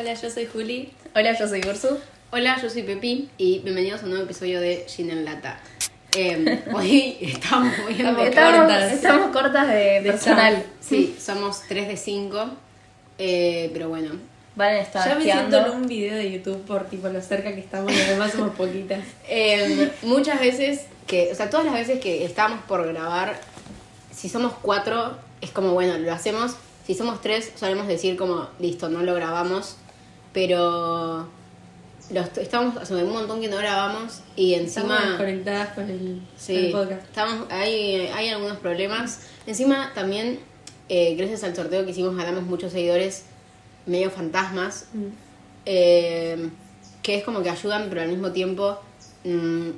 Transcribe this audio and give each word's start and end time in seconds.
Hola, 0.00 0.14
yo 0.14 0.30
soy 0.30 0.46
Juli. 0.46 0.92
Hola, 1.16 1.36
yo 1.36 1.48
soy 1.48 1.60
Ursu. 1.68 1.98
Hola, 2.30 2.56
yo 2.62 2.70
soy 2.70 2.84
Pepi 2.84 3.28
y 3.36 3.58
bienvenidos 3.58 4.00
a 4.00 4.04
un 4.04 4.10
nuevo 4.10 4.26
episodio 4.26 4.60
de 4.60 4.86
Gin 4.86 5.10
en 5.10 5.24
Lata. 5.24 5.58
Eh, 6.16 6.62
hoy 6.72 7.16
estamos 7.20 7.76
muy 7.78 7.94
Estamos, 7.94 8.28
cortas. 8.28 8.92
estamos 8.92 9.32
cortas 9.32 9.66
de, 9.66 10.00
personal. 10.04 10.64
Sí, 10.78 11.16
somos 11.20 11.62
3 11.66 11.88
de 11.88 11.96
5, 11.96 12.50
pero 13.16 13.88
bueno. 13.88 14.12
Van 14.54 14.68
a 14.68 14.78
estar 14.78 15.08
Ya 15.08 15.16
me 15.16 15.24
siento 15.24 15.66
en 15.66 15.72
un 15.72 15.88
video 15.88 16.14
de 16.14 16.30
YouTube 16.30 16.64
por 16.64 16.84
tipo 16.84 17.08
lo 17.08 17.20
cerca 17.20 17.52
que 17.52 17.60
estamos 17.60 17.92
y 17.92 18.00
además 18.00 18.30
somos 18.30 18.54
poquitas. 18.54 19.00
Eh, 19.28 19.90
muchas 20.02 20.38
veces 20.38 20.86
que, 21.08 21.32
o 21.32 21.34
sea, 21.34 21.50
todas 21.50 21.66
las 21.66 21.74
veces 21.74 21.98
que 21.98 22.24
estamos 22.24 22.60
por 22.68 22.86
grabar, 22.86 23.40
si 24.14 24.28
somos 24.28 24.52
4, 24.62 25.18
es 25.40 25.50
como, 25.50 25.72
bueno, 25.72 25.98
lo 25.98 26.12
hacemos. 26.12 26.54
Si 26.86 26.94
somos 26.94 27.20
3, 27.20 27.54
solemos 27.56 27.88
decir 27.88 28.16
como, 28.16 28.48
listo, 28.60 28.88
no 28.88 29.02
lo 29.02 29.12
grabamos, 29.14 29.76
pero 30.32 31.28
los, 32.10 32.38
estamos 32.38 32.76
hace 32.76 32.94
un 32.94 33.12
montón 33.12 33.40
que 33.40 33.48
no 33.48 33.56
grabamos 33.56 34.20
y 34.36 34.54
Estamos 34.54 34.92
encima... 34.98 35.16
conectadas 35.18 35.68
con 35.74 35.84
el, 35.90 35.98
con 35.98 36.26
Sí, 36.36 36.56
el 36.56 36.72
podcast. 36.72 37.02
estamos, 37.04 37.46
hay, 37.50 38.08
hay 38.14 38.28
algunos 38.28 38.56
problemas. 38.58 39.20
Encima 39.46 39.92
también, 39.94 40.40
eh, 40.88 41.14
gracias 41.16 41.44
al 41.44 41.54
sorteo 41.54 41.84
que 41.84 41.90
hicimos, 41.90 42.16
ganamos 42.16 42.44
muchos 42.44 42.72
seguidores 42.72 43.24
medio 43.86 44.10
fantasmas, 44.10 44.86
Mm. 44.92 45.06
eh, 45.66 46.48
que 47.02 47.14
es 47.16 47.24
como 47.24 47.42
que 47.42 47.50
ayudan, 47.50 47.86
pero 47.88 48.02
al 48.02 48.08
mismo 48.08 48.32
tiempo 48.32 48.78
mm, 49.24 49.70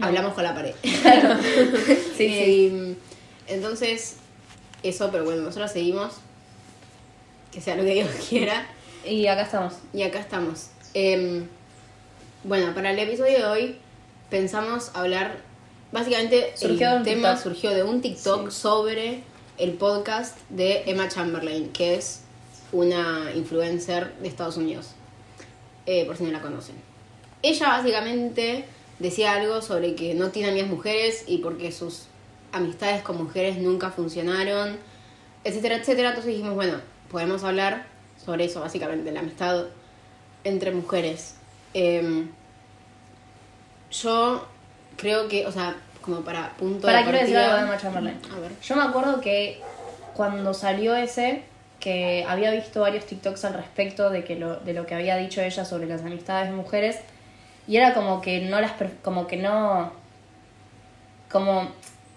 hablamos 0.00 0.34
con 0.34 0.42
la 0.44 0.54
pared. 0.54 0.74
Sí, 2.16 2.24
Y, 2.24 2.70
mm, 2.70 2.96
entonces, 3.48 4.16
eso, 4.82 5.10
pero 5.10 5.24
bueno, 5.24 5.42
nosotros 5.42 5.70
seguimos, 5.70 6.14
que 7.52 7.60
sea 7.60 7.76
lo 7.76 7.84
que 7.84 7.94
Dios 7.94 8.08
quiera. 8.28 8.66
Y 9.08 9.26
acá 9.26 9.42
estamos. 9.42 9.74
Y 9.92 10.02
acá 10.02 10.20
estamos. 10.20 10.68
Em, 10.94 11.46
bueno, 12.44 12.74
para 12.74 12.90
el 12.90 12.98
episodio 12.98 13.38
de 13.38 13.44
hoy 13.44 13.76
pensamos 14.30 14.90
hablar. 14.94 15.38
Básicamente, 15.92 16.52
Surgió 16.56 16.96
el 16.96 17.02
tema 17.04 17.34
TikTok. 17.34 17.42
surgió 17.42 17.70
de 17.70 17.82
un 17.84 18.00
TikTok 18.00 18.50
sobre 18.50 19.22
el 19.58 19.72
podcast 19.74 20.38
de 20.50 20.82
Emma 20.86 21.08
Chamberlain, 21.08 21.70
que 21.72 21.94
es 21.94 22.22
una 22.72 23.30
influencer 23.34 24.14
de 24.16 24.28
Estados 24.28 24.56
Unidos. 24.56 24.90
Eh, 25.86 26.04
por 26.04 26.16
si 26.16 26.24
no 26.24 26.32
la 26.32 26.40
conocen. 26.40 26.74
Ella 27.42 27.68
básicamente 27.68 28.64
decía 28.98 29.34
algo 29.34 29.62
sobre 29.62 29.94
que 29.94 30.14
no 30.14 30.30
tiene 30.30 30.50
amigas 30.50 30.68
mujeres 30.68 31.24
y 31.28 31.38
porque 31.38 31.70
sus 31.70 32.06
amistades 32.52 33.02
con 33.02 33.18
mujeres 33.18 33.58
nunca 33.58 33.90
funcionaron, 33.90 34.76
etcétera, 35.44 35.76
etcétera. 35.76 36.08
Entonces 36.08 36.32
dijimos, 36.32 36.54
bueno, 36.56 36.80
podemos 37.10 37.44
hablar 37.44 37.86
sobre 38.24 38.44
eso, 38.44 38.60
básicamente, 38.60 39.10
la 39.12 39.20
amistad 39.20 39.66
entre 40.44 40.70
mujeres. 40.72 41.36
Em, 41.74 42.30
yo 43.90 44.46
creo 44.96 45.28
que, 45.28 45.46
o 45.46 45.52
sea, 45.52 45.76
como 46.02 46.20
para 46.20 46.50
punto 46.56 46.86
Para 46.86 46.98
de 46.98 47.04
quiero 47.04 47.18
decir 47.18 47.36
algo 47.36 47.56
de 47.56 47.62
Emma 47.62 47.78
Chamberlain. 47.78 48.18
A 48.34 48.38
ver. 48.40 48.52
Yo 48.62 48.76
me 48.76 48.82
acuerdo 48.82 49.20
que 49.20 49.60
cuando 50.14 50.54
salió 50.54 50.94
ese, 50.96 51.42
que 51.80 52.24
había 52.28 52.50
visto 52.52 52.80
varios 52.80 53.04
TikToks 53.06 53.44
al 53.44 53.54
respecto 53.54 54.10
de 54.10 54.24
que 54.24 54.36
lo, 54.36 54.56
de 54.56 54.72
lo 54.72 54.86
que 54.86 54.94
había 54.94 55.16
dicho 55.16 55.40
ella 55.42 55.64
sobre 55.64 55.86
las 55.86 56.00
amistades 56.02 56.48
de 56.48 56.56
mujeres, 56.56 56.98
y 57.68 57.76
era 57.76 57.94
como 57.94 58.20
que 58.20 58.40
no 58.42 58.60
las 58.60 58.72
como 59.02 59.26
que 59.26 59.36
no 59.36 59.92
como 61.30 61.68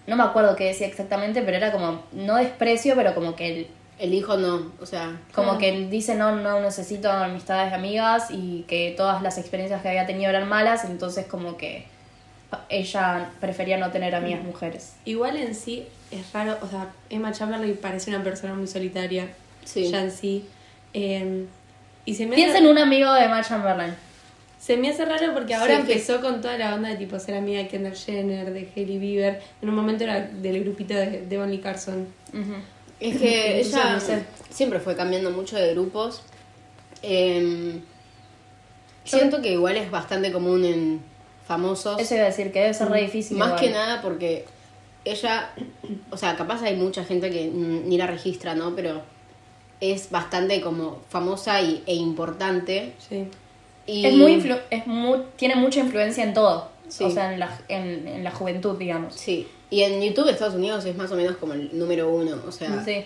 no 0.06 0.16
me 0.16 0.22
acuerdo 0.22 0.56
qué 0.56 0.64
decía 0.64 0.86
exactamente, 0.86 1.42
pero 1.42 1.56
era 1.56 1.72
como 1.72 2.02
no 2.12 2.36
desprecio, 2.36 2.94
pero 2.96 3.14
como 3.14 3.36
que 3.36 3.48
el- 3.48 3.66
El 4.00 4.14
hijo 4.14 4.36
no, 4.38 4.72
o 4.80 4.86
sea, 4.86 5.20
como 5.34 5.58
Claro. 5.58 5.58
que 5.58 5.86
dice 5.88 6.14
no, 6.14 6.34
no 6.34 6.58
necesito 6.60 7.10
amistades 7.12 7.72
amigas 7.74 8.28
y 8.30 8.64
que 8.66 8.94
todas 8.96 9.20
las 9.22 9.36
experiencias 9.36 9.82
que 9.82 9.88
había 9.88 10.06
tenido 10.06 10.30
eran 10.30 10.48
malas, 10.48 10.84
entonces 10.86 11.26
como 11.26 11.56
que 11.58 11.84
ella 12.68 13.30
prefería 13.40 13.76
no 13.76 13.90
tener 13.90 14.14
amigas 14.14 14.42
mujeres. 14.42 14.94
Igual 15.04 15.36
en 15.36 15.54
sí 15.54 15.86
es 16.10 16.32
raro, 16.32 16.56
o 16.62 16.66
sea, 16.66 16.88
Emma 17.10 17.32
Chamberlain 17.32 17.76
parece 17.76 18.10
una 18.10 18.24
persona 18.24 18.54
muy 18.54 18.66
solitaria. 18.66 19.28
Sí. 19.64 19.90
Ya 19.90 20.00
en 20.02 20.10
sí. 20.10 20.46
Eh, 20.94 21.44
y 22.06 22.14
se 22.14 22.26
me 22.26 22.34
Piensa 22.36 22.56
hace, 22.56 22.64
en 22.64 22.70
un 22.70 22.78
amigo 22.78 23.12
de 23.12 23.24
Emma 23.24 23.42
Chamberlain. 23.44 23.94
se 24.58 24.76
me 24.78 24.88
hace 24.90 25.04
raro 25.04 25.32
porque 25.34 25.54
ahora 25.54 25.76
Sí, 25.76 25.82
que- 25.86 25.92
empezó 25.92 26.20
con 26.22 26.40
toda 26.40 26.56
la 26.58 26.74
onda 26.74 26.88
de 26.88 26.96
tipo 26.96 27.18
ser 27.18 27.36
amiga 27.36 27.58
de 27.60 27.68
Kendall 27.68 27.94
Jenner, 27.94 28.50
de 28.52 28.68
Hailey 28.74 28.98
Bieber. 28.98 29.40
En 29.62 29.68
un 29.68 29.74
momento 29.74 30.04
era 30.04 30.20
del 30.22 30.64
grupito 30.64 30.94
de, 30.94 31.26
de 31.26 31.38
Bonnie 31.38 31.60
Carson. 31.60 32.08
Es 33.00 33.16
que 33.20 33.60
ella 33.60 33.94
no 33.94 34.00
sé. 34.00 34.24
siempre 34.50 34.78
fue 34.80 34.94
cambiando 34.96 35.30
mucho 35.30 35.56
de 35.56 35.72
grupos. 35.72 36.22
Em, 37.02 37.80
siento 39.04 39.40
que 39.42 39.52
igual 39.52 39.76
es 39.76 39.90
bastante 39.90 40.32
común 40.32 40.64
en 40.64 41.02
famosos. 41.46 42.00
Eso 42.00 42.14
iba 42.14 42.24
a 42.24 42.26
decir 42.26 42.52
que 42.52 42.60
debe 42.60 42.74
ser 42.74 42.88
re 42.88 43.02
difícil. 43.02 43.36
Más 43.38 43.48
igual. 43.48 43.60
que 43.60 43.70
nada 43.70 44.02
porque 44.02 44.44
ella, 45.04 45.50
o 46.10 46.16
sea, 46.16 46.36
capaz 46.36 46.62
hay 46.62 46.76
mucha 46.76 47.04
gente 47.04 47.30
que 47.30 47.48
mm, 47.48 47.88
ni 47.88 47.96
la 47.96 48.06
registra, 48.06 48.54
¿no? 48.54 48.74
Pero 48.76 49.02
es 49.80 50.10
bastante 50.10 50.60
como 50.60 51.00
famosa 51.08 51.60
y, 51.62 51.82
e 51.86 51.94
importante. 51.94 52.92
Sí. 52.98 53.26
Y 53.86 54.04
Es 54.06 54.14
muy 54.14 54.32
influ- 54.36 54.60
es 54.70 54.86
muy, 54.86 55.20
tiene 55.36 55.56
mucha 55.56 55.80
influencia 55.80 56.22
en 56.22 56.34
todo. 56.34 56.68
Sí. 56.88 57.04
O 57.04 57.10
sea, 57.10 57.32
en 57.32 57.40
la, 57.40 57.58
en, 57.68 58.06
en 58.06 58.22
la 58.24 58.30
juventud, 58.30 58.76
digamos. 58.76 59.14
Sí. 59.14 59.48
Y 59.70 59.82
en 59.82 60.02
YouTube 60.02 60.26
de 60.26 60.32
Estados 60.32 60.54
Unidos 60.54 60.84
es 60.84 60.96
más 60.96 61.10
o 61.12 61.14
menos 61.16 61.36
como 61.36 61.52
el 61.54 61.70
número 61.78 62.10
uno, 62.10 62.36
o 62.46 62.52
sea. 62.52 62.84
Sí. 62.84 63.04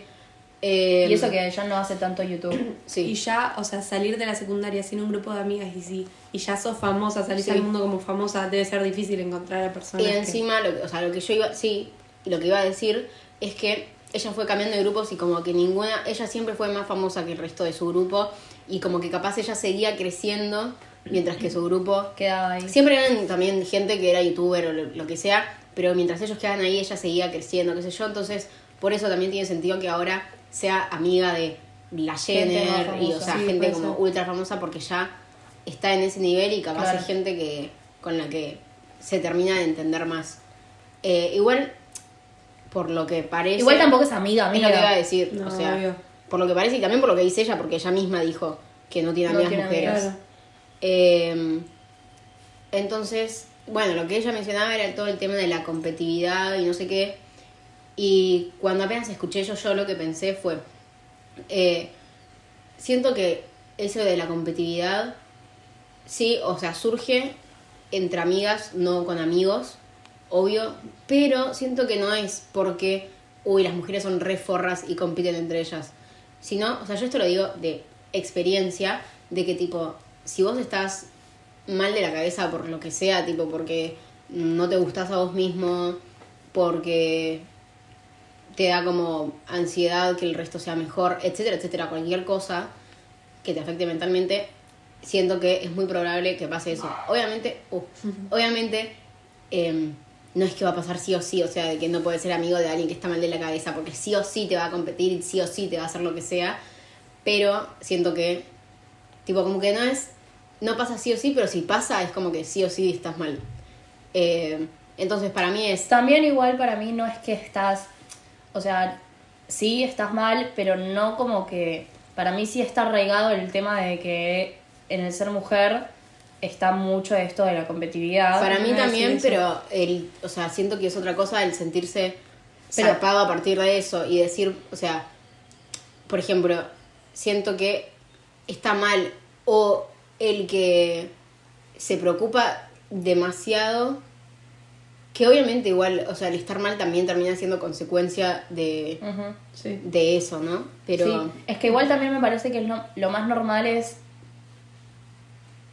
em, 0.62 1.10
Y 1.10 1.14
eso 1.14 1.30
que 1.30 1.47
ella 1.47 1.64
no 1.64 1.76
hace 1.76 1.97
tanto 1.97 2.22
YouTube. 2.22 2.58
Sí. 2.86 3.02
Y 3.02 3.14
ya, 3.14 3.54
o 3.58 3.64
sea, 3.64 3.82
salir 3.82 4.16
de 4.19 4.25
la 4.26 4.34
secundaria 4.34 4.82
sin 4.82 5.00
un 5.02 5.10
grupo 5.10 5.32
de 5.32 5.41
amigas 5.41 5.69
y 5.76 5.82
si 5.82 6.06
y 6.32 6.38
ya 6.38 6.56
sos 6.56 6.76
famosa, 6.78 7.25
salís 7.25 7.44
Sí. 7.44 7.50
al 7.50 7.62
mundo 7.62 7.80
como 7.80 8.00
famosa, 8.00 8.48
debe 8.48 8.64
ser 8.64 8.82
difícil 8.82 9.20
encontrar 9.20 9.62
a 9.62 9.72
personas. 9.72 10.06
Y 10.06 10.10
que- 10.10 10.19
encima, 10.19 10.60
lo, 10.60 10.75
que- 10.75 10.82
o 10.82 10.88
sea, 10.88 11.02
lo 11.02 11.12
que 11.12 11.20
yo 11.20 11.34
iba, 11.34 11.52
sí, 11.54 11.91
lo 12.25 12.38
que 12.41 12.47
iba 12.47 12.58
a 12.58 12.64
decir 12.64 13.08
es 13.41 13.54
que 13.54 13.88
ella 14.14 14.31
fue 14.32 14.46
cambiando 14.46 14.76
de 14.76 14.82
grupos 14.82 15.12
y 15.12 15.16
como 15.16 15.42
que 15.42 15.52
ninguna, 15.52 16.02
ella 16.06 16.26
siempre 16.26 16.54
fue 16.54 16.69
más 16.69 16.86
famosa 16.86 17.25
que 17.26 17.32
el 17.32 17.38
resto 17.38 17.64
de 17.64 17.72
su 17.72 17.86
grupo 17.88 18.31
y 18.69 18.81
como 18.81 19.00
que 19.00 19.10
capaz 19.10 19.36
ella 19.38 19.54
seguía 19.54 19.96
creciendo 19.96 20.72
mientras 21.10 21.36
que 21.36 21.50
su 21.50 21.62
grupo 21.64 22.06
Quedaba 22.16 22.52
ahí. 22.54 22.69
Siempre 22.69 22.96
eran 22.96 23.26
también 23.26 23.66
gente 23.66 23.98
que 24.00 24.10
era 24.10 24.22
youtuber 24.22 24.66
o 24.69 24.72
lo, 24.72 24.84
lo 24.84 25.06
que 25.06 25.16
sea, 25.19 25.44
pero 25.74 25.94
mientras 25.94 26.20
ellos 26.22 26.38
quedaban 26.38 26.60
ahí, 26.60 26.78
ella 26.78 26.96
seguía 26.96 27.30
creciendo, 27.30 27.74
qué 27.74 27.82
sé 27.82 27.90
yo. 27.90 28.06
Entonces, 28.06 28.48
por 28.80 28.92
eso 28.92 29.08
también 29.08 29.30
tiene 29.30 29.46
sentido 29.46 29.78
que 29.78 29.88
ahora 29.88 30.28
sea 30.50 30.88
amiga 30.90 31.32
de 31.32 31.56
la 31.92 32.16
Jenner 32.16 33.00
y, 33.00 33.12
o 33.12 33.20
sea, 33.20 33.36
Sí, 33.38 33.46
gente 33.46 33.70
como 33.72 33.94
ultra 33.94 34.24
famosa 34.24 34.58
porque 34.60 34.80
ya 34.80 35.10
está 35.66 35.94
en 35.94 36.00
ese 36.02 36.20
nivel 36.20 36.52
y 36.52 36.62
capaz 36.62 36.82
Claro. 36.82 36.98
hay 36.98 37.04
gente 37.04 37.36
que 37.36 37.70
con 38.00 38.18
la 38.18 38.28
que 38.28 38.58
se 39.00 39.18
termina 39.20 39.56
de 39.58 39.64
entender 39.64 40.04
más. 40.06 40.38
Eh, 41.02 41.32
igual, 41.34 41.72
por 42.72 42.90
lo 42.90 43.06
que 43.06 43.22
parece. 43.22 43.60
Igual 43.60 43.78
tampoco 43.78 44.04
es 44.04 44.12
amiga, 44.12 44.44
Es 44.44 44.50
amiga. 44.50 44.68
lo 44.68 44.74
que 44.74 44.80
iba 44.80 44.90
a 44.90 44.96
decir. 44.96 45.30
No, 45.34 45.46
o 45.48 45.50
sea, 45.50 45.74
obvio. 45.76 45.96
por 46.28 46.40
lo 46.40 46.46
que 46.46 46.54
parece 46.54 46.76
y 46.76 46.80
también 46.80 47.00
por 47.00 47.08
lo 47.10 47.16
que 47.16 47.22
dice 47.22 47.42
ella, 47.42 47.56
porque 47.56 47.76
ella 47.76 47.90
misma 47.90 48.20
dijo 48.22 48.58
que 48.90 49.02
no 49.02 49.12
tiene 49.14 49.32
No 49.32 49.38
amigas 49.38 49.48
tiene 49.50 49.64
mujeres. 49.64 50.00
Claro. 50.02 50.16
Eh, 50.80 51.60
entonces, 52.72 53.46
bueno, 53.66 53.94
lo 53.94 54.06
que 54.06 54.16
ella 54.16 54.32
mencionaba 54.32 54.75
era 54.75 54.94
todo 54.94 55.06
el 55.06 55.19
tema 55.19 55.34
de 55.34 55.47
la 55.47 55.64
competitividad 55.64 56.58
y 56.58 56.66
no 56.66 56.75
sé 56.75 56.86
qué. 56.86 57.16
Y 57.97 58.52
cuando 58.60 58.84
apenas 58.84 59.08
escuché 59.08 59.44
yo, 59.44 59.54
yo 59.54 59.75
lo 59.75 59.86
que 59.86 59.94
pensé 59.94 60.34
fue, 60.34 60.58
eh, 61.48 61.91
siento 62.76 63.14
que 63.14 63.44
eso 63.78 64.00
de 64.00 64.16
la 64.16 64.26
competitividad, 64.26 65.14
sí, 66.06 66.38
o 66.44 66.58
sea, 66.58 66.75
surge 66.75 67.34
entre 67.91 68.20
amigas, 68.20 68.75
no 68.75 69.04
con 69.04 69.19
amigos, 69.19 69.76
obvio, 70.28 70.75
pero 71.06 71.54
siento 71.54 71.86
que 71.86 71.96
no 71.96 72.12
es 72.12 72.46
porque, 72.52 73.10
uy, 73.44 73.62
las 73.62 73.75
mujeres 73.75 74.02
son 74.02 74.20
re 74.20 74.36
forras 74.36 74.84
y 74.88 74.96
compiten 74.96 75.36
entre 75.36 75.60
ellas, 75.60 75.92
sino, 76.41 76.81
o 76.82 76.86
sea, 76.86 76.96
yo 76.96 77.06
esto 77.06 77.19
lo 77.19 77.26
digo 77.26 77.48
de 77.60 77.84
experiencia, 78.12 79.02
de 79.31 79.46
que 79.46 79.54
tipo, 79.54 79.94
si 80.25 80.43
vos 80.43 80.58
estás 80.58 81.06
mal 81.66 81.94
de 81.94 82.02
la 82.02 82.12
cabeza 82.12 82.50
por 82.50 82.69
lo 82.69 82.81
que 82.81 82.90
sea, 82.90 83.25
tipo, 83.25 83.49
porque 83.49 83.96
no 84.28 84.69
te 84.69 84.76
gustás 84.76 85.11
a 85.11 85.19
vos 85.19 85.32
mismo, 85.32 85.96
porque 86.52 87.40
te 88.56 88.69
da 88.69 88.84
como 88.84 89.32
ansiedad 89.46 90.16
que 90.16 90.26
el 90.26 90.34
resto 90.34 90.58
sea 90.58 90.76
mejor, 90.76 91.19
etcétera, 91.22 91.56
etcétera, 91.56 91.88
cualquier 91.88 92.25
cosa 92.25 92.69
que 93.43 93.52
te 93.52 93.61
afecte 93.61 93.87
mentalmente, 93.87 94.49
siento 95.02 95.40
que 95.40 95.64
es 95.64 95.70
muy 95.70 95.87
probable 95.87 96.37
que 96.37 96.49
pase 96.49 96.72
eso. 96.72 96.90
Obviamente, 97.08 97.58
uh, 97.70 97.82
obviamente, 98.31 98.94
em, 99.50 99.94
no 100.34 100.44
es 100.44 100.55
que 100.55 100.64
va 100.64 100.70
a 100.70 100.75
pasar 100.75 100.99
sí 100.99 101.14
o 101.14 101.20
sí, 101.20 101.43
o 101.43 101.49
sea, 101.49 101.66
de 101.66 101.78
que 101.78 101.88
no 101.88 102.00
puedes 102.00 102.22
ser 102.22 102.32
amigo 102.32 102.56
de 102.56 102.69
alguien 102.69 102.88
que 102.88 102.94
está 102.94 103.08
mal 103.08 103.20
de 103.20 103.28
la 103.28 103.38
cabeza, 103.38 103.75
porque 103.75 103.93
sí 103.93 104.14
o 104.14 104.25
sí 104.25 104.46
te 104.46 104.56
va 104.56 104.66
a 104.66 104.70
competir 104.70 105.12
y 105.12 105.22
sí 105.22 105.40
o 105.40 105.46
sí 105.46 105.69
te 105.69 105.76
va 105.76 105.84
a 105.84 105.87
hacer 105.87 106.00
lo 106.00 106.14
que 106.14 106.22
sea, 106.22 106.58
pero 107.25 107.66
siento 107.81 108.14
que, 108.14 108.44
tipo, 109.25 109.43
como 109.43 109.61
que 109.61 109.72
no 109.72 109.82
es, 109.82 110.11
no 110.60 110.76
pasa 110.76 110.98
sí 110.98 111.12
o 111.12 111.16
sí, 111.16 111.32
pero 111.34 111.46
si 111.46 111.60
pasa 111.62 112.02
es 112.02 112.10
como 112.10 112.32
que 112.32 112.44
sí 112.44 112.64
o 112.64 112.70
sí 112.70 112.90
estás 112.92 113.18
mal. 113.18 113.38
Eh, 114.14 114.66
entonces, 114.96 115.30
para 115.30 115.48
mí 115.50 115.66
es, 115.66 115.88
También 115.88 116.24
igual 116.24 116.56
para 116.56 116.76
mí 116.76 116.92
no 116.92 117.06
es 117.06 117.18
que 117.18 117.32
estás, 117.32 117.86
o 118.52 118.60
sea, 118.60 119.00
sí 119.48 119.82
estás 119.82 120.12
mal, 120.14 120.52
pero 120.54 120.76
no 120.76 121.16
como 121.16 121.46
que 121.46 121.86
para 122.14 122.30
mí 122.32 122.46
sí 122.46 122.60
está 122.62 122.82
arraigado 122.82 123.30
el 123.30 123.50
tema 123.50 123.80
de 123.80 123.98
que 123.98 124.58
en 124.88 125.00
el 125.00 125.12
ser 125.12 125.30
mujer 125.30 125.88
está 126.40 126.72
mucho 126.72 127.16
esto 127.16 127.44
de 127.44 127.54
la 127.54 127.66
competitividad. 127.66 128.38
Para 128.40 128.58
mí 128.60 128.72
también, 128.74 129.18
pero 129.20 129.60
el, 129.70 130.10
o 130.22 130.28
sea, 130.28 130.48
siento 130.50 130.78
que 130.78 130.86
es 130.86 130.96
otra 130.96 131.16
cosa 131.16 131.42
el 131.42 131.54
sentirse 131.54 132.16
Pero- 132.74 132.88
zarpado 132.88 133.18
a 133.20 133.26
partir 133.28 133.58
de 133.58 133.78
eso 133.78 134.06
y 134.06 134.18
decir, 134.18 134.54
o 134.70 134.76
sea, 134.76 135.06
por 136.06 136.18
ejemplo, 136.18 136.62
siento 137.14 137.56
que 137.56 137.88
está 138.46 138.74
mal 138.74 139.12
o 139.46 139.86
el 140.19 140.46
que 140.46 141.11
se 141.76 141.96
preocupa 141.96 142.69
demasiado, 142.90 143.99
que 145.12 145.28
obviamente 145.28 145.69
igual, 145.69 146.06
o 146.08 146.14
sea, 146.14 146.28
el 146.28 146.34
estar 146.34 146.58
mal 146.58 146.76
también 146.78 147.06
termina 147.06 147.37
siendo 147.37 147.58
consecuencia 147.58 148.44
de. 148.50 149.00
Sí. 149.52 149.81
de 149.84 150.16
eso, 150.16 150.40
¿no? 150.40 150.64
Pero 150.87 151.06
Sí, 151.06 151.31
es 151.46 151.58
que 151.58 151.69
igual 151.69 151.88
también 151.88 152.12
me 152.12 152.20
parece 152.20 152.50
que 152.50 152.61
lo, 152.61 152.82
lo 152.96 153.11
más 153.11 153.28
normal 153.28 153.66
es, 153.66 153.99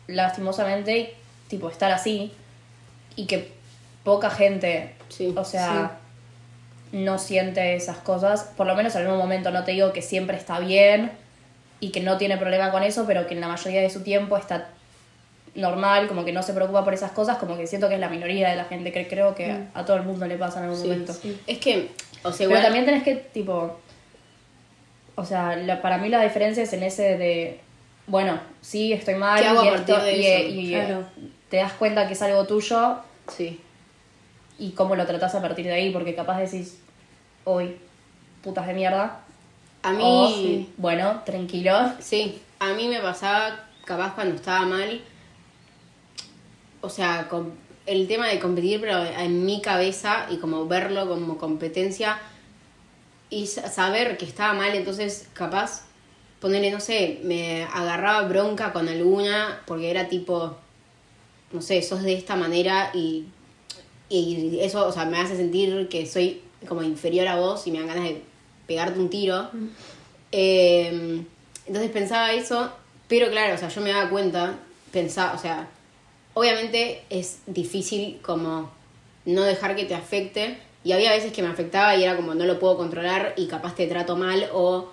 lastimosamente, 0.08 1.16
tipo, 1.48 1.70
estar 1.70 1.92
así 1.92 2.32
y 3.16 3.26
que 3.26 3.52
poca 4.04 4.30
gente, 4.30 4.96
Sí, 5.10 5.34
o 5.36 5.44
sea, 5.44 6.00
no 6.92 7.20
siente 7.20 7.76
esas 7.76 7.98
cosas, 7.98 8.44
por 8.56 8.68
lo 8.68 8.76
menos 8.76 8.96
en 8.96 9.04
algún 9.04 9.18
momento, 9.18 9.52
no 9.52 9.64
te 9.64 9.72
digo 9.72 9.92
que 9.94 10.02
siempre 10.02 10.38
está 10.38 10.60
bien 10.60 11.12
y 11.82 11.90
que 11.92 12.00
no 12.00 12.18
tiene 12.18 12.38
problema 12.38 12.72
con 12.72 12.84
eso, 12.84 13.04
pero 13.06 13.28
que 13.28 13.34
en 13.34 13.42
la 13.42 13.50
mayoría 13.50 13.82
de 13.82 13.90
su 13.90 14.02
tiempo 14.04 14.38
está 14.38 14.70
normal, 15.56 16.08
como 16.08 16.24
que 16.24 16.32
no 16.32 16.42
se 16.44 16.54
preocupa 16.54 16.86
por 16.86 16.94
esas 16.94 17.12
cosas, 17.12 17.38
como 17.38 17.58
que 17.58 17.68
siento 17.68 17.90
que 17.90 17.96
es 17.96 18.00
la 18.00 18.08
minoría 18.08 18.50
de 18.50 18.56
la 18.56 18.64
gente, 18.66 18.94
que 18.94 19.08
creo 19.10 19.36
que 19.36 19.54
a 19.74 19.84
todo 19.84 19.98
el 19.98 20.04
mundo 20.04 20.26
le 20.26 20.38
pasa 20.38 20.60
en 20.60 20.66
algún 20.66 20.80
sí. 20.82 20.88
momento. 20.88 21.14
es 21.46 21.58
que, 21.58 21.90
o 22.24 22.32
sea, 22.32 22.38
Pero 22.48 22.52
igual, 22.52 22.64
también 22.64 22.86
tenés 22.86 23.04
que, 23.04 23.16
tipo. 23.16 23.78
O 25.16 25.26
sea, 25.26 25.56
la- 25.58 25.82
para 25.82 25.98
mí 25.98 26.08
la 26.08 26.22
diferencia 26.24 26.64
es 26.64 26.72
en 26.74 26.84
ese 26.84 27.18
de. 27.18 27.60
Bueno, 28.08 28.40
sí, 28.62 28.94
estoy 28.94 29.16
mal. 29.16 29.40
¿Qué 29.42 29.48
hago 29.48 29.64
y 29.66 29.68
esto- 29.68 30.10
y, 30.10 30.26
eso? 30.26 30.48
y, 30.50 30.70
Claro. 30.70 31.04
te 31.50 31.58
das 31.58 31.74
cuenta 31.74 32.08
que 32.08 32.14
es 32.14 32.22
algo 32.22 32.46
tuyo 32.46 33.00
sí. 33.28 33.60
y 34.58 34.72
cómo 34.72 34.96
lo 34.96 35.06
tratás 35.06 35.36
a 35.36 35.42
partir 35.42 35.66
de 35.66 35.74
ahí, 35.74 35.92
porque 35.92 36.16
capaz 36.16 36.40
decís, 36.40 36.80
hoy, 37.44 37.76
putas 38.44 38.68
de 38.68 38.74
mierda. 38.74 39.20
A 39.84 39.92
mí, 39.94 40.68
o, 40.78 40.82
bueno, 40.82 41.22
tranquilo. 41.26 41.74
Sí, 42.00 42.40
a 42.60 42.74
mí 42.74 42.88
me 42.88 43.00
pasaba 43.00 43.68
capaz 43.86 44.14
cuando 44.14 44.36
estaba 44.36 44.66
mal, 44.66 45.02
o 46.82 46.90
sea, 46.90 47.28
con 47.30 47.54
el 47.86 48.08
tema 48.08 48.28
de 48.28 48.40
competir, 48.40 48.80
pero 48.80 49.04
en 49.04 49.46
mi 49.46 49.62
cabeza 49.62 50.28
y 50.30 50.38
como 50.38 50.68
verlo 50.68 51.08
como 51.08 51.38
competencia 51.38 52.20
y 53.30 53.48
sa- 53.48 53.70
saber 53.70 54.18
que 54.18 54.26
estaba 54.26 54.54
mal, 54.54 54.74
entonces 54.76 55.28
capaz 55.34 55.84
ponerle, 56.40 56.72
no 56.72 56.80
sé, 56.80 57.20
me 57.24 57.64
agarraba 57.64 58.28
bronca 58.28 58.74
con 58.74 58.88
alguna 58.90 59.62
porque 59.66 59.90
era 59.90 60.08
tipo, 60.08 60.58
no 61.52 61.62
sé, 61.62 61.82
sos 61.82 62.04
de 62.04 62.14
esta 62.14 62.36
manera 62.36 62.92
y, 62.94 63.26
y 64.10 64.60
eso, 64.62 64.88
o 64.88 64.92
sea, 64.92 65.06
me 65.06 65.20
hace 65.20 65.36
sentir 65.38 65.88
que 65.90 66.06
soy 66.06 66.42
como 66.68 66.84
inferior 66.84 67.28
a 67.28 67.36
vos 67.38 67.66
y 67.68 67.72
me 67.72 67.80
dan 67.80 67.88
ganas 67.88 68.04
de 68.06 68.22
pegarte 68.72 69.00
un 69.00 69.10
tiro. 69.10 69.50
Eh, 70.32 71.22
entonces 71.68 71.92
pensaba 71.92 72.32
eso, 72.32 72.72
pero 73.10 73.30
claro, 73.30 73.56
o 73.56 73.58
sea, 73.58 73.68
yo 73.68 73.82
me 73.82 73.92
daba 73.92 74.10
cuenta, 74.10 74.60
pensaba, 74.94 75.34
o 75.34 75.38
sea, 75.38 75.68
obviamente 76.34 77.04
es 77.10 77.40
difícil 77.48 78.20
como 78.22 78.72
no 79.26 79.44
dejar 79.44 79.76
que 79.76 79.84
te 79.84 79.94
afecte 79.94 80.58
y 80.86 80.94
había 80.94 81.12
veces 81.12 81.34
que 81.34 81.44
me 81.44 81.50
afectaba 81.50 81.98
y 81.98 82.04
era 82.06 82.16
como 82.16 82.34
no 82.34 82.46
lo 82.46 82.60
puedo 82.60 82.78
controlar 82.78 83.34
y 83.36 83.48
capaz 83.48 83.76
te 83.76 83.88
trato 83.88 84.16
mal 84.16 84.50
o 84.54 84.90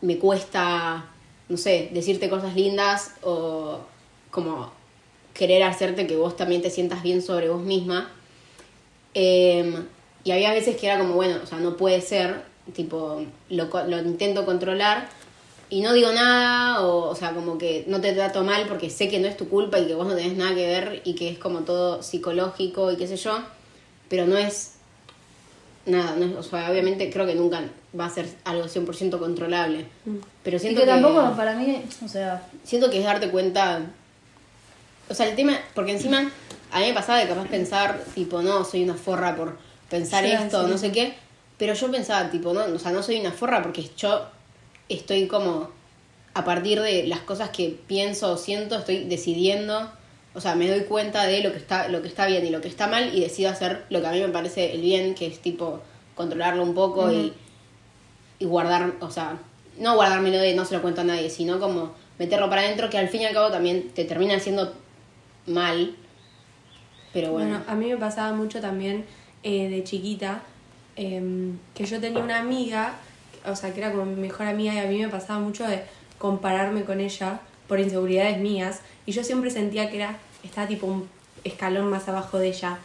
me 0.00 0.16
cuesta, 0.18 1.06
no 1.48 1.56
sé, 1.56 1.88
decirte 1.92 2.30
cosas 2.30 2.54
lindas 2.54 3.14
o 3.22 3.80
como 4.30 4.70
querer 5.34 5.64
hacerte 5.64 6.06
que 6.06 6.14
vos 6.14 6.36
también 6.36 6.62
te 6.62 6.70
sientas 6.70 7.02
bien 7.02 7.20
sobre 7.20 7.48
vos 7.48 7.62
misma. 7.62 8.12
Eh, 9.12 9.82
y 10.22 10.30
había 10.30 10.52
veces 10.52 10.76
que 10.76 10.86
era 10.86 10.98
como, 10.98 11.14
bueno, 11.14 11.40
o 11.42 11.46
sea, 11.46 11.58
no 11.58 11.76
puede 11.76 12.00
ser, 12.00 12.47
tipo, 12.74 13.24
lo, 13.50 13.64
lo 13.86 13.98
intento 14.00 14.44
controlar 14.44 15.08
y 15.70 15.80
no 15.82 15.92
digo 15.92 16.12
nada, 16.12 16.82
o, 16.86 17.08
o 17.10 17.14
sea, 17.14 17.32
como 17.32 17.58
que 17.58 17.84
no 17.88 18.00
te 18.00 18.12
trato 18.12 18.42
mal 18.42 18.64
porque 18.68 18.88
sé 18.90 19.08
que 19.08 19.18
no 19.18 19.26
es 19.28 19.36
tu 19.36 19.48
culpa 19.48 19.78
y 19.78 19.86
que 19.86 19.94
vos 19.94 20.06
no 20.06 20.14
tenés 20.14 20.36
nada 20.36 20.54
que 20.54 20.66
ver 20.66 21.02
y 21.04 21.14
que 21.14 21.28
es 21.28 21.38
como 21.38 21.60
todo 21.60 22.02
psicológico 22.02 22.90
y 22.92 22.96
qué 22.96 23.06
sé 23.06 23.16
yo, 23.16 23.38
pero 24.08 24.26
no 24.26 24.36
es 24.38 24.72
nada, 25.86 26.16
no 26.16 26.24
es- 26.26 26.36
o 26.36 26.42
sea, 26.42 26.70
obviamente 26.70 27.10
creo 27.10 27.26
que 27.26 27.34
nunca 27.34 27.62
va 27.98 28.06
a 28.06 28.10
ser 28.10 28.26
algo 28.44 28.66
100% 28.68 29.18
controlable, 29.18 29.86
pero 30.42 30.56
Y 30.56 30.60
siento 30.60 30.80
que 30.80 30.86
que, 30.86 30.92
tampoco 30.92 31.36
para 31.36 31.54
mí, 31.54 31.82
o 32.04 32.08
sea, 32.08 32.46
siento 32.64 32.90
que 32.90 32.98
es 32.98 33.04
darte 33.04 33.30
cuenta, 33.30 33.80
o 35.08 35.14
sea, 35.14 35.28
el 35.28 35.36
tema, 35.36 35.58
porque 35.74 35.92
encima 35.92 36.30
a 36.70 36.80
mí 36.80 36.86
me 36.88 36.94
pasaba 36.94 37.18
de 37.18 37.26
capaz 37.28 37.48
pensar, 37.48 38.02
tipo, 38.14 38.42
no, 38.42 38.64
soy 38.64 38.84
una 38.84 38.94
forra 38.94 39.34
por 39.36 39.58
pensar 39.88 40.24
Sí, 40.24 40.32
esto, 40.32 40.64
sí. 40.64 40.70
no 40.70 40.76
sé 40.78 40.92
qué, 40.92 41.14
pero 41.58 41.74
yo 41.74 41.90
pensaba, 41.90 42.30
tipo, 42.30 42.52
no, 42.54 42.64
o 42.64 42.78
sea, 42.78 42.92
no 42.92 43.02
soy 43.02 43.18
una 43.18 43.32
forra 43.32 43.62
porque 43.62 43.84
yo 43.96 44.26
estoy 44.88 45.26
como, 45.26 45.68
a 46.34 46.44
partir 46.44 46.80
de 46.80 47.06
las 47.06 47.20
cosas 47.20 47.50
que 47.50 47.76
pienso 47.86 48.32
o 48.32 48.36
siento, 48.36 48.78
estoy 48.78 49.04
decidiendo, 49.04 49.90
o 50.34 50.40
sea, 50.40 50.54
me 50.54 50.68
doy 50.68 50.84
cuenta 50.84 51.26
de 51.26 51.42
lo 51.42 51.50
que 51.50 51.58
está, 51.58 51.88
lo 51.88 52.00
que 52.00 52.08
está 52.08 52.26
bien 52.26 52.46
y 52.46 52.50
lo 52.50 52.60
que 52.60 52.68
está 52.68 52.86
mal 52.86 53.12
y 53.14 53.20
decido 53.20 53.50
hacer 53.50 53.84
lo 53.90 54.00
que 54.00 54.06
a 54.06 54.12
mí 54.12 54.20
me 54.20 54.28
parece 54.28 54.72
el 54.72 54.80
bien, 54.80 55.14
que 55.14 55.26
es 55.26 55.40
tipo 55.40 55.80
controlarlo 56.14 56.62
un 56.62 56.74
poco 56.74 57.12
y, 57.12 57.32
y 58.38 58.44
guardar, 58.44 58.94
o 59.00 59.10
sea, 59.10 59.38
no 59.78 59.96
guardármelo 59.96 60.38
de 60.38 60.54
no 60.54 60.64
se 60.64 60.76
lo 60.76 60.82
cuento 60.82 61.00
a 61.00 61.04
nadie, 61.04 61.28
sino 61.28 61.58
como 61.58 61.92
meterlo 62.18 62.48
para 62.48 62.62
adentro, 62.62 62.88
que 62.88 62.98
al 62.98 63.08
fin 63.08 63.22
y 63.22 63.26
al 63.26 63.34
cabo 63.34 63.50
también 63.50 63.90
te 63.90 64.04
termina 64.04 64.36
haciendo 64.36 64.74
mal. 65.46 65.96
Pero 67.12 67.32
bueno, 67.32 67.50
Bueno, 67.50 67.64
a 67.66 67.74
mí 67.74 67.86
me 67.86 67.96
pasaba 67.96 68.32
mucho 68.32 68.60
también 68.60 69.04
eh, 69.42 69.68
de 69.68 69.82
chiquita 69.82 70.42
em, 70.98 71.58
que 71.74 71.84
yo 71.86 72.00
tenía 72.00 72.22
una 72.22 72.38
amiga, 72.40 72.94
o 73.46 73.54
sea, 73.56 73.72
que 73.72 73.80
era 73.80 73.92
como 73.92 74.04
mi 74.04 74.20
mejor 74.20 74.46
amiga 74.48 74.74
y 74.74 74.78
a 74.78 74.84
mí 74.86 74.98
me 74.98 75.08
pasaba 75.08 75.38
mucho 75.38 75.66
de 75.66 75.82
compararme 76.18 76.84
con 76.84 77.00
ella 77.00 77.40
por 77.68 77.78
inseguridades 77.80 78.38
mías 78.38 78.80
y 79.06 79.12
yo 79.12 79.22
siempre 79.22 79.50
sentía 79.50 79.88
que 79.90 79.96
era 79.98 80.16
estaba 80.42 80.66
tipo 80.66 80.86
un 80.86 81.08
escalón 81.44 81.88
más 81.88 82.08
abajo 82.08 82.38
de 82.38 82.48
ella 82.48 82.78